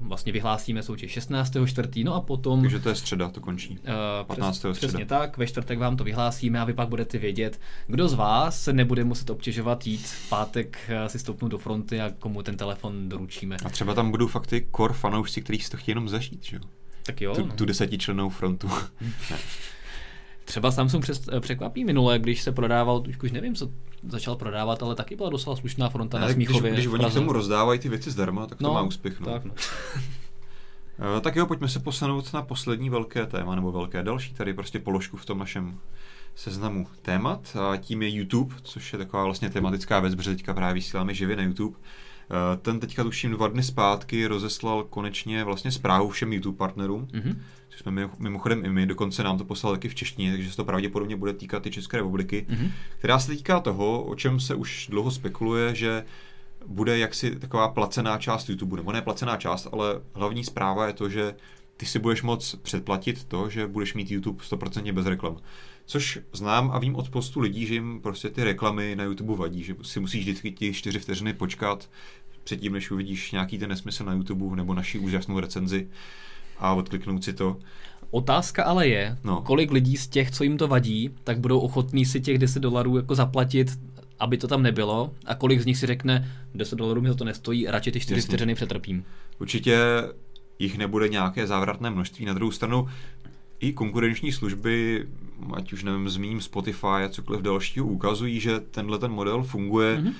[0.00, 2.04] vlastně vyhlásíme soutěž 16.4.
[2.04, 2.60] No a potom...
[2.60, 3.78] Takže to je středa, to končí.
[3.78, 4.58] Uh, 15.
[4.58, 4.88] Přes, středa.
[4.88, 8.62] Přesně tak, ve čtvrtek vám to vyhlásíme a vy pak budete vědět, kdo z vás
[8.62, 13.08] se nebude muset obtěžovat jít v pátek si stoupnout do fronty a komu ten telefon
[13.08, 13.56] doručíme.
[13.64, 16.56] A třeba tam budou fakt ty core fanoušci, kteří si to chtějí jenom zažít, že
[16.56, 16.62] jo?
[17.02, 17.34] Tak jo.
[17.34, 17.52] Tu, no.
[17.56, 18.70] tu desetičlennou frontu.
[20.44, 23.70] Třeba Samsung přes, překvapí minule, když se prodával, už, už nevím, co
[24.08, 26.72] začal prodávat, ale taky byla docela slušná fronta ne, na Smíchově.
[26.72, 29.20] Když, když oni k tomu rozdávají ty věci zdarma, tak to no, má úspěch.
[29.20, 29.26] No.
[29.26, 29.52] Tak, no.
[31.16, 34.78] Eh, tak jo, pojďme se posunout na poslední velké téma, nebo velké další, tady prostě
[34.78, 35.78] položku v tom našem
[36.34, 37.56] seznamu témat.
[37.56, 41.36] A tím je YouTube, což je taková vlastně tematická věc, protože teďka právě vysíláme živě
[41.36, 41.76] na YouTube.
[42.30, 47.36] Eh, ten teďka tuším dva dny zpátky rozeslal konečně vlastně zprávu všem YouTube partnerům, mm-hmm.
[47.68, 50.64] což jsme mimochodem i my, dokonce nám to poslal taky v češtině, takže se to
[50.64, 52.70] pravděpodobně bude týkat i České republiky, mm-hmm.
[52.98, 56.04] která se týká toho, o čem se už dlouho spekuluje, že
[56.66, 61.08] bude jaksi taková placená část YouTube, nebo ne placená část, ale hlavní zpráva je to,
[61.08, 61.34] že
[61.76, 65.36] ty si budeš moc předplatit to, že budeš mít YouTube 100% bez reklam.
[65.86, 69.62] Což znám a vím od postu lidí, že jim prostě ty reklamy na YouTube vadí,
[69.62, 71.90] že si musíš vždycky ti čtyři vteřiny počkat
[72.48, 75.88] předtím, než uvidíš nějaký ten nesmysl na YouTube nebo naši úžasnou recenzi
[76.58, 77.56] a odkliknout si to.
[78.10, 79.42] Otázka ale je, no.
[79.42, 82.96] kolik lidí z těch, co jim to vadí, tak budou ochotní si těch 10 dolarů
[82.96, 83.78] jako zaplatit,
[84.18, 87.66] aby to tam nebylo a kolik z nich si řekne, 10 dolarů mi to nestojí,
[87.66, 89.04] radši ty 4 vteřiny přetrpím.
[89.40, 89.78] Určitě
[90.58, 92.24] jich nebude nějaké závratné množství.
[92.24, 92.88] Na druhou stranu
[93.60, 95.06] i konkurenční služby,
[95.54, 100.12] ať už nevím, zmíním Spotify a cokoliv dalšího, ukazují, že tenhle ten model funguje mm-hmm.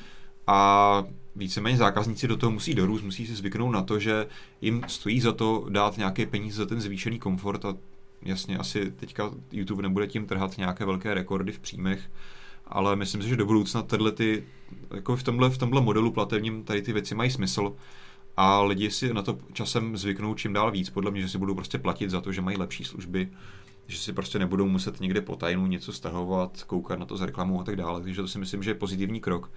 [0.49, 1.05] A
[1.37, 4.27] víceméně zákazníci do toho musí dorůst, musí si zvyknout na to, že
[4.61, 7.75] jim stojí za to dát nějaké peníze za ten zvýšený komfort a
[8.23, 12.11] jasně asi teďka YouTube nebude tím trhat nějaké velké rekordy v příjmech,
[12.67, 14.45] ale myslím si, že do budoucna tyhle ty,
[14.95, 17.77] jako v tomhle, v tomhle modelu platebním tady ty věci mají smysl
[18.37, 21.55] a lidi si na to časem zvyknou čím dál víc, podle mě, že si budou
[21.55, 23.29] prostě platit za to, že mají lepší služby,
[23.87, 27.61] že si prostě nebudou muset někde po tajnu něco stahovat, koukat na to z reklamu
[27.61, 29.51] a tak dále, takže to si myslím, že je pozitivní krok.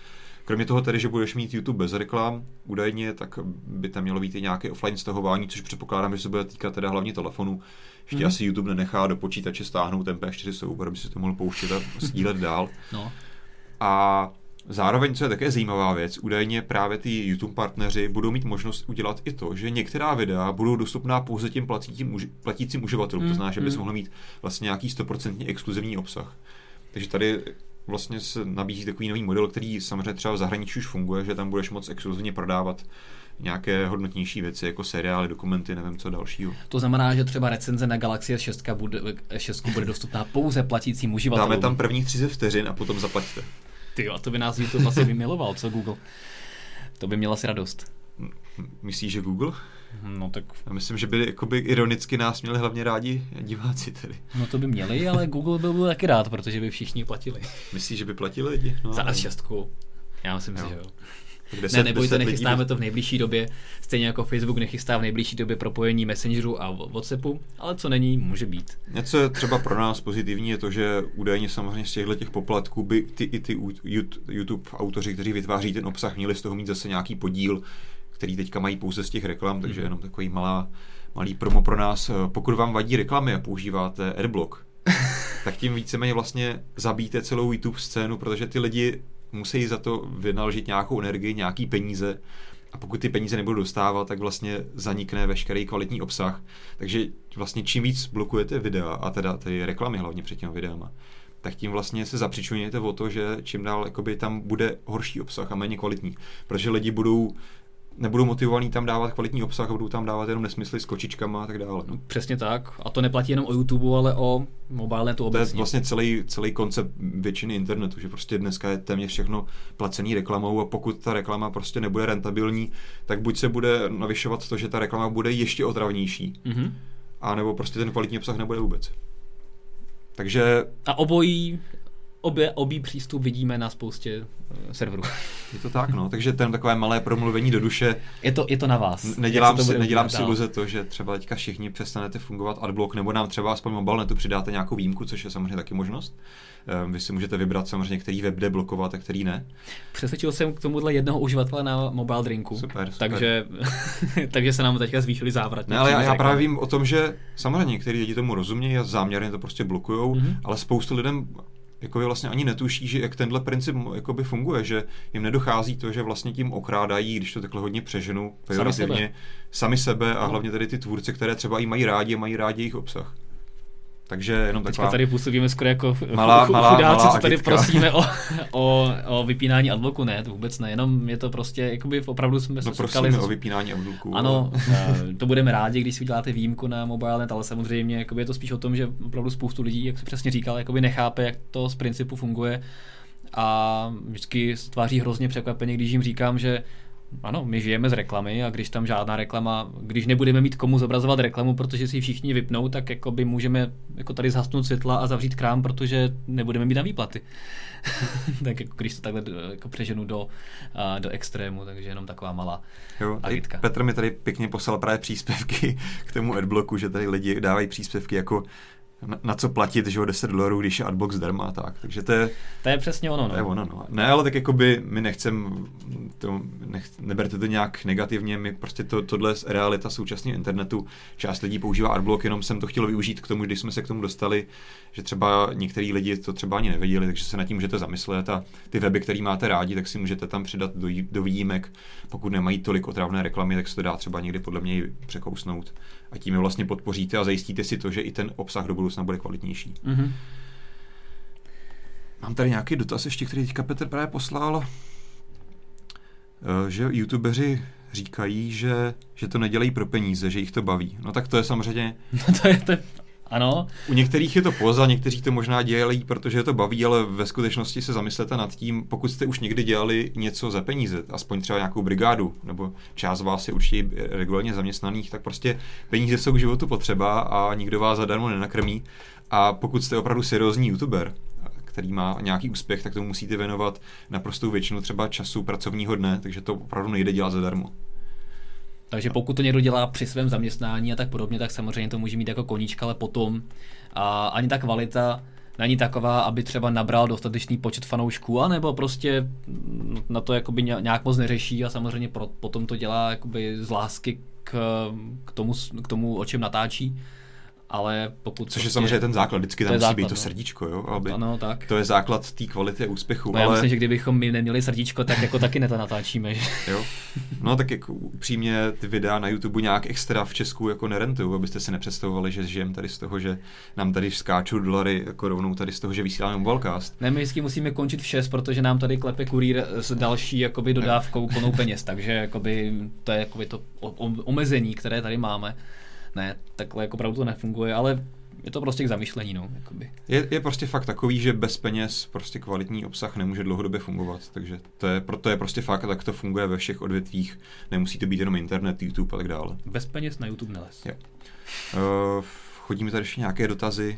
[0.46, 4.36] Kromě toho tedy, že budeš mít YouTube bez reklam, údajně, tak by tam mělo být
[4.36, 7.62] i nějaké offline stahování, což předpokládám, že se bude týkat teda hlavně telefonu.
[8.06, 8.28] Ještě mm-hmm.
[8.28, 12.38] asi YouTube nenechá do počítače stáhnout MP4 soubor, aby si to mohl pouštět a sdílet
[12.40, 12.70] dál.
[12.94, 13.12] No.
[13.80, 14.32] A
[14.70, 19.22] Zároveň, co je také zajímavá věc, údajně právě ty YouTube partneři budou mít možnost udělat
[19.26, 23.52] i to, že některá videa budou dostupná pouze těm platícím, platícím uživatelům, mm, to znamená,
[23.52, 23.80] že bys mm.
[23.80, 24.12] mohl mít
[24.42, 26.38] vlastně nějaký 100% exkluzivní obsah.
[26.92, 27.42] Takže tady
[27.92, 31.50] vlastně se nabízí takový nový model, který samozřejmě třeba v zahraničí už funguje, že tam
[31.50, 32.86] budeš moc exkluzivně prodávat
[33.40, 36.54] nějaké hodnotnější věci, jako seriály, dokumenty, nevím co dalšího.
[36.70, 39.00] To znamená, že třeba recenze na Galaxy S6 bude,
[39.38, 41.50] 6 bude dostupná pouze platícím uživatelům.
[41.50, 43.42] Dáme tam prvních 30 vteřin a potom zaplaťte.
[43.96, 45.96] Ty a to by nás YouTube asi vymiloval, co Google.
[46.98, 47.92] To by měla si radost.
[48.82, 49.54] Myslíš, že Google?
[50.04, 50.44] No tak...
[50.66, 54.16] Já myslím, že by jakoby ironicky nás měli hlavně rádi diváci tedy.
[54.40, 57.42] No to by měli, ale Google by byl taky rád, protože by všichni platili.
[57.74, 58.78] Myslíš, že by platili lidi?
[58.84, 59.72] No, Za šestku.
[60.24, 60.64] Já myslím jo.
[60.64, 60.84] si, že jo.
[61.62, 63.50] Deset, ne, nebojte, nechystáme to v nejbližší době.
[63.82, 68.46] Stejně jako Facebook nechystá v nejbližší době propojení Messengeru a Whatsappu, ale co není, může
[68.46, 68.78] být.
[68.94, 72.84] Něco je třeba pro nás pozitivní je to, že údajně samozřejmě z těchto těch poplatků
[72.84, 73.58] by ty, i ty
[74.30, 77.62] YouTube autoři, kteří vytváří ten obsah, měli z toho mít zase nějaký podíl,
[78.22, 79.86] který teďka mají pouze z těch reklam, takže mhm.
[79.86, 80.70] jenom takový malá,
[81.16, 82.12] malý promo pro nás.
[82.28, 84.56] Pokud vám vadí reklamy a používáte Adblock,
[85.44, 89.02] tak tím víceméně vlastně zabíte celou YouTube scénu, protože ty lidi
[89.32, 92.20] musí za to vynaložit nějakou energii, nějaký peníze
[92.72, 96.44] a pokud ty peníze nebudou dostávat, tak vlastně zanikne veškerý kvalitní obsah.
[96.78, 97.06] Takže
[97.36, 100.92] vlastně čím víc blokujete videa, a teda ty reklamy hlavně před těmi videama,
[101.42, 105.52] tak tím vlastně se zapřičujete o to, že čím dál jakoby, tam bude horší obsah
[105.52, 106.16] a méně kvalitní.
[106.48, 107.32] Protože lidi budou
[107.98, 111.48] nebudou motivovaní tam dávat kvalitní obsah a budou tam dávat jenom nesmysly s kočičkama a
[111.48, 111.84] tak dále.
[111.88, 112.74] No, přesně tak.
[112.86, 115.46] A to neplatí jenom o YouTube, ale o mobilnetu obecně.
[115.46, 119.46] To je vlastně celý, celý koncept většiny internetu, že prostě dneska je téměř všechno
[119.78, 122.72] placený reklamou a pokud ta reklama prostě nebude rentabilní,
[123.06, 126.72] tak buď se bude navyšovat to, že ta reklama bude ještě otravnější, mm-hmm.
[127.22, 128.92] a nebo prostě ten kvalitní obsah nebude vůbec.
[130.16, 130.66] Takže...
[130.86, 131.60] A obojí
[132.22, 135.04] obě, obý přístup vidíme na spoustě uh, serverů.
[135.54, 136.10] Je to tak, no.
[136.10, 137.96] Takže ten takové malé promluvení do duše.
[138.24, 139.18] Je to, je to na vás.
[139.18, 143.28] Nedělám si, nedělám si iluze to, že třeba teďka všichni přestanete fungovat adblock, nebo nám
[143.28, 146.16] třeba aspoň mobilnetu přidáte nějakou výjimku, což je samozřejmě taky možnost.
[146.86, 149.46] Um, vy si můžete vybrat samozřejmě, který web jde blokovat a který ne.
[149.92, 152.58] Přesvědčil jsem k tomuhle jednoho uživatele na mobile drinku.
[152.58, 153.10] Super, super.
[153.10, 153.46] Takže,
[154.32, 155.68] takže se nám teďka zvýšili závrat.
[155.68, 158.84] Ne, ale já, já právě vím o tom, že samozřejmě někteří lidi tomu rozumějí a
[158.84, 160.36] záměrně to prostě blokujou, mm-hmm.
[160.44, 161.28] ale spoustu lidem
[161.82, 166.02] jako vlastně ani netuší, že jak tenhle princip jakoby funguje, že jim nedochází to, že
[166.02, 169.14] vlastně tím okrádají, když to takhle hodně přeženu, pejorativně, sami sebe,
[169.52, 170.30] sami sebe a no.
[170.30, 173.16] hlavně tady ty tvůrce, které třeba i mají rádi a mají rádi jejich obsah.
[174.12, 174.86] Takže jenom taková...
[174.86, 178.04] Teďka tady působíme skoro jako malá, malá, chudáci, malá co tady prosíme o,
[178.52, 180.04] o, o vypínání adblocku.
[180.04, 183.28] Ne, to vůbec ne, jenom je to prostě, jakoby opravdu jsme se no, prosíme o
[183.28, 184.16] vypínání adblocku.
[184.16, 188.26] Ano, eh, to budeme rádi, když si uděláte výjimku na mobilenet, ale samozřejmě jakoby je
[188.26, 191.36] to spíš o tom, že opravdu spoustu lidí, jak se přesně říkal, jakoby nechápe, jak
[191.52, 192.64] to z principu funguje
[193.34, 196.64] a vždycky tváří hrozně překvapeně, když jim říkám, že
[197.24, 201.20] ano, my žijeme z reklamy a když tam žádná reklama, když nebudeme mít komu zobrazovat
[201.20, 205.36] reklamu, protože si všichni vypnou, tak jako by můžeme jako tady zhasnout světla a zavřít
[205.36, 207.22] krám, protože nebudeme mít na výplaty.
[208.44, 212.62] tak jako když to takhle jako přeženu do, uh, do extrému, takže jenom taková malá
[213.00, 213.58] jo, agitka.
[213.58, 218.16] Petr mi tady pěkně poslal právě příspěvky k tomu adblocku, že tady lidi dávají příspěvky
[218.16, 218.44] jako
[219.06, 221.76] na, na co platit, že o 10 dolarů, když je adbox zdarma tak.
[221.82, 222.30] Takže to je...
[222.64, 223.30] To je přesně ono, no.
[223.30, 223.86] To je ono, no.
[223.90, 225.66] Ne, ale tak jako by my nechcem,
[226.18, 230.88] to, nech, neberte to nějak negativně, my prostě to, tohle je realita současného internetu.
[231.18, 233.88] Část lidí používá adblock, jenom jsem to chtěl využít k tomu, když jsme se k
[233.88, 234.48] tomu dostali,
[234.92, 238.44] že třeba některý lidi to třeba ani nevěděli, takže se nad tím můžete zamyslet a
[238.70, 241.74] ty weby, které máte rádi, tak si můžete tam přidat do, do výjimek.
[242.10, 245.74] Pokud nemají tolik otravné reklamy, tak se to dá třeba někdy podle mě překousnout
[246.12, 249.04] a tím je vlastně podpoříte a zajistíte si to, že i ten obsah do budoucna
[249.04, 249.74] bude kvalitnější.
[249.86, 250.12] Mm-hmm.
[252.22, 257.62] Mám tady nějaký dotaz ještě, který teďka Petr právě poslal, eh, že youtubeři
[257.94, 260.98] říkají, že, že to nedělají pro peníze, že jich to baví.
[261.02, 261.96] No tak to je samozřejmě...
[262.28, 262.84] No to je, to je
[263.32, 263.68] ano.
[263.88, 267.26] U některých je to poza, někteří to možná dělají, protože je to baví, ale ve
[267.26, 271.60] skutečnosti se zamyslete nad tím, pokud jste už někdy dělali něco za peníze, aspoň třeba
[271.60, 275.60] nějakou brigádu, nebo část vás je určitě regulárně zaměstnaných, tak prostě
[275.90, 278.84] peníze jsou k životu potřeba a nikdo vás zadarmo nenakrmí.
[279.32, 281.14] A pokud jste opravdu seriózní youtuber,
[281.66, 286.42] který má nějaký úspěch, tak tomu musíte věnovat naprostou většinu třeba času pracovního dne, takže
[286.42, 287.72] to opravdu nejde dělat zadarmo.
[288.92, 292.18] Takže pokud to někdo dělá při svém zaměstnání a tak podobně, tak samozřejmě to může
[292.18, 293.42] mít jako koníčka, ale potom
[293.94, 295.24] a ani ta kvalita
[295.60, 299.28] není taková, aby třeba nabral dostatečný počet fanoušků, anebo prostě
[300.10, 304.20] na to jakoby nějak moc neřeší a samozřejmě pro, potom to dělá jakoby z lásky
[304.44, 304.52] k,
[305.26, 307.00] k, tomu, k tomu, o čem natáčí
[307.72, 308.52] ale pokud...
[308.52, 310.16] Což prostě, je samozřejmě ten základ, vždycky tam musí základ, být to no.
[310.16, 310.86] srdíčko, jo?
[310.88, 311.66] Aby ano, tak.
[311.66, 313.32] To je základ té kvality úspěchu.
[313.32, 313.44] No, ale...
[313.44, 316.34] já myslím, že kdybychom my neměli srdíčko, tak jako taky neto natáčíme.
[316.34, 316.42] Že?
[316.68, 316.84] jo.
[317.42, 321.60] No tak jako upřímně ty videa na YouTube nějak extra v Česku jako nerentují, abyste
[321.60, 323.38] si nepředstavovali, že žijeme tady z toho, že
[323.78, 327.02] nám tady skáčou dolary jako rovnou tady z toho, že vysíláme mobilecast.
[327.02, 330.74] Ne, my vždycky musíme končit v 6, protože nám tady klepe kurýr s další jakoby
[330.74, 333.62] dodávkou plnou peněz, takže jakoby to je jakoby to
[334.26, 335.56] omezení, které tady máme
[336.16, 338.06] ne, takhle jako opravdu to nefunguje, ale
[338.44, 339.50] je to prostě k zamyšlení, no.
[339.56, 339.92] Jakoby.
[340.08, 344.60] Je, je prostě fakt takový, že bez peněz prostě kvalitní obsah nemůže dlouhodobě fungovat, takže
[344.78, 347.40] to je, proto je prostě fakt, tak to funguje ve všech odvětvích,
[347.72, 349.58] nemusí to být jenom internet, YouTube a tak dále.
[349.66, 350.86] Bez peněz na YouTube neles.
[350.86, 350.94] Jo.
[352.18, 352.26] Uh,
[352.60, 353.98] chodí mi tady ještě nějaké dotazy.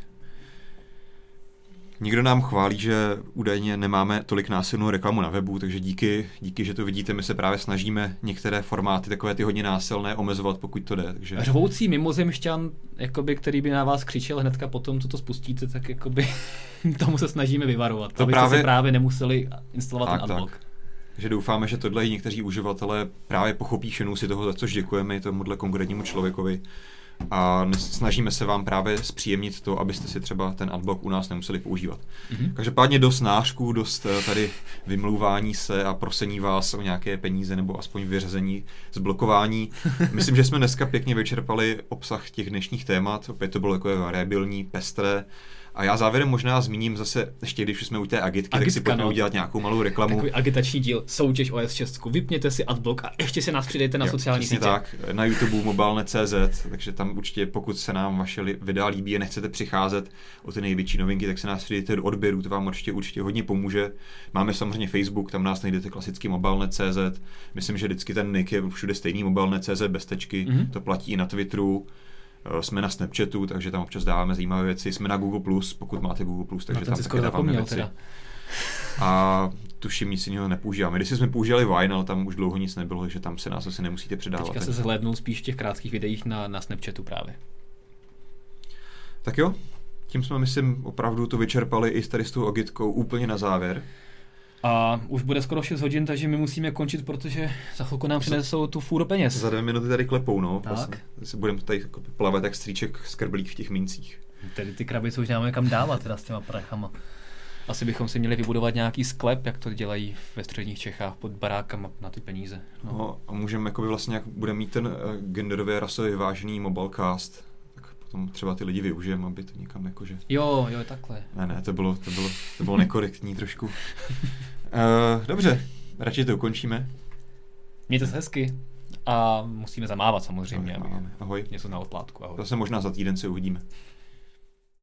[1.99, 6.73] Nikdo nám chválí, že údajně nemáme tolik násilnou reklamu na webu, takže díky, díky, že
[6.73, 10.95] to vidíte, my se právě snažíme některé formáty, takové ty hodně násilné, omezovat, pokud to
[10.95, 11.03] jde.
[11.03, 11.37] Takže...
[11.39, 16.27] Řvoucí mimozemšťan, jakoby, který by na vás křičel hnedka potom, co to spustíte, tak jakoby,
[16.99, 18.13] tomu se snažíme vyvarovat.
[18.13, 18.57] To právě...
[18.57, 20.51] si právě nemuseli instalovat tak, ten adblock.
[20.51, 20.61] Tak.
[21.15, 25.19] Takže doufáme, že tohle i někteří uživatelé právě pochopí šenu si toho, za což děkujeme
[25.19, 26.61] tomuhle konkrétnímu člověkovi
[27.31, 31.59] a snažíme se vám právě zpříjemnit to, abyste si třeba ten adblock u nás nemuseli
[31.59, 31.99] používat.
[31.99, 32.53] Mm-hmm.
[32.53, 34.49] Každopádně dost nářků, dost eh, tady
[34.87, 39.69] vymlouvání se a prosení vás o nějaké peníze nebo aspoň vyřazení z blokování.
[40.11, 44.63] Myslím, že jsme dneska pěkně vyčerpali obsah těch dnešních témat, opět to bylo takové variabilní,
[44.63, 45.25] pestré,
[45.75, 48.81] a já závěrem možná zmíním zase, ještě když jsme u té agitky, Agitka, tak si
[48.81, 49.09] pojďme no.
[49.09, 50.15] udělat nějakou malou reklamu.
[50.15, 54.05] Takový agitační díl, soutěž OS 6, vypněte si adblock a ještě se nás přidejte na
[54.05, 54.59] jo, sociální sítě.
[54.59, 56.33] tak, na YouTube mobilne.cz,
[56.69, 60.11] takže tam určitě, pokud se nám vaše videa líbí a nechcete přicházet
[60.43, 63.43] o ty největší novinky, tak se nás přidejte do odběru, to vám určitě, určitě hodně
[63.43, 63.91] pomůže.
[64.33, 67.21] Máme samozřejmě Facebook, tam nás najdete klasicky mobilne.cz.
[67.53, 70.69] Myslím, že vždycky ten nick je všude stejný mobilne.cz bez tečky, mm-hmm.
[70.69, 71.87] to platí i na Twitteru.
[72.45, 74.93] Eh, jsme na Snapchatu, takže tam občas dáváme zajímavé věci.
[74.93, 77.75] Jsme na Google+, pokud máte Google+, takže tam taky dáváme věci.
[77.75, 77.91] Teda.
[79.01, 80.97] A tuším, nic jiného nepoužíváme.
[80.97, 83.81] Když jsme používali Vine, ale tam už dlouho nic nebylo, takže tam se nás asi
[83.81, 84.45] nemusíte předávat.
[84.45, 87.35] Teďka se zhlédnou spíš v těch krátkých videích na, na Snapchatu právě.
[89.21, 89.55] Tak jo,
[90.07, 93.83] tím jsme, myslím, opravdu to vyčerpali i tady s tou ogitkou úplně na závěr.
[94.63, 98.67] A už bude skoro 6 hodin, takže my musíme končit, protože za chvilku nám přinesou
[98.67, 99.33] tu fůru peněz.
[99.37, 100.59] Za dvě minuty tady klepou, no.
[100.59, 100.73] Tak.
[100.73, 100.97] Vlastně.
[101.39, 104.19] Budeme tady jako plavat jak stříček skrblík v těch mincích.
[104.55, 106.91] Tedy ty krabice už nemáme kam dávat teda s těma prachama.
[107.67, 111.91] Asi bychom si měli vybudovat nějaký sklep, jak to dělají ve středních Čechách pod barákama
[112.01, 112.61] na ty peníze.
[112.83, 112.91] No.
[112.97, 114.93] no a můžeme jako vlastně, jak budeme mít ten uh,
[115.31, 117.52] genderově rasově vyvážený mobilecast,
[118.13, 120.17] potom třeba ty lidi využijeme, aby to někam jakože...
[120.29, 121.23] Jo, jo, takhle.
[121.35, 123.65] Ne, ne, to bylo, to bylo, to bylo nekorektní trošku.
[123.65, 125.67] Uh, dobře,
[125.99, 126.89] radši to ukončíme.
[127.89, 128.53] Mějte se hezky.
[129.05, 130.75] A musíme zamávat samozřejmě.
[130.75, 131.01] Ahoj.
[131.19, 131.45] Ahoj.
[131.51, 132.23] Něco na odplátku.
[132.23, 132.37] Ahoj.
[132.37, 133.61] Zase možná za týden se uvidíme.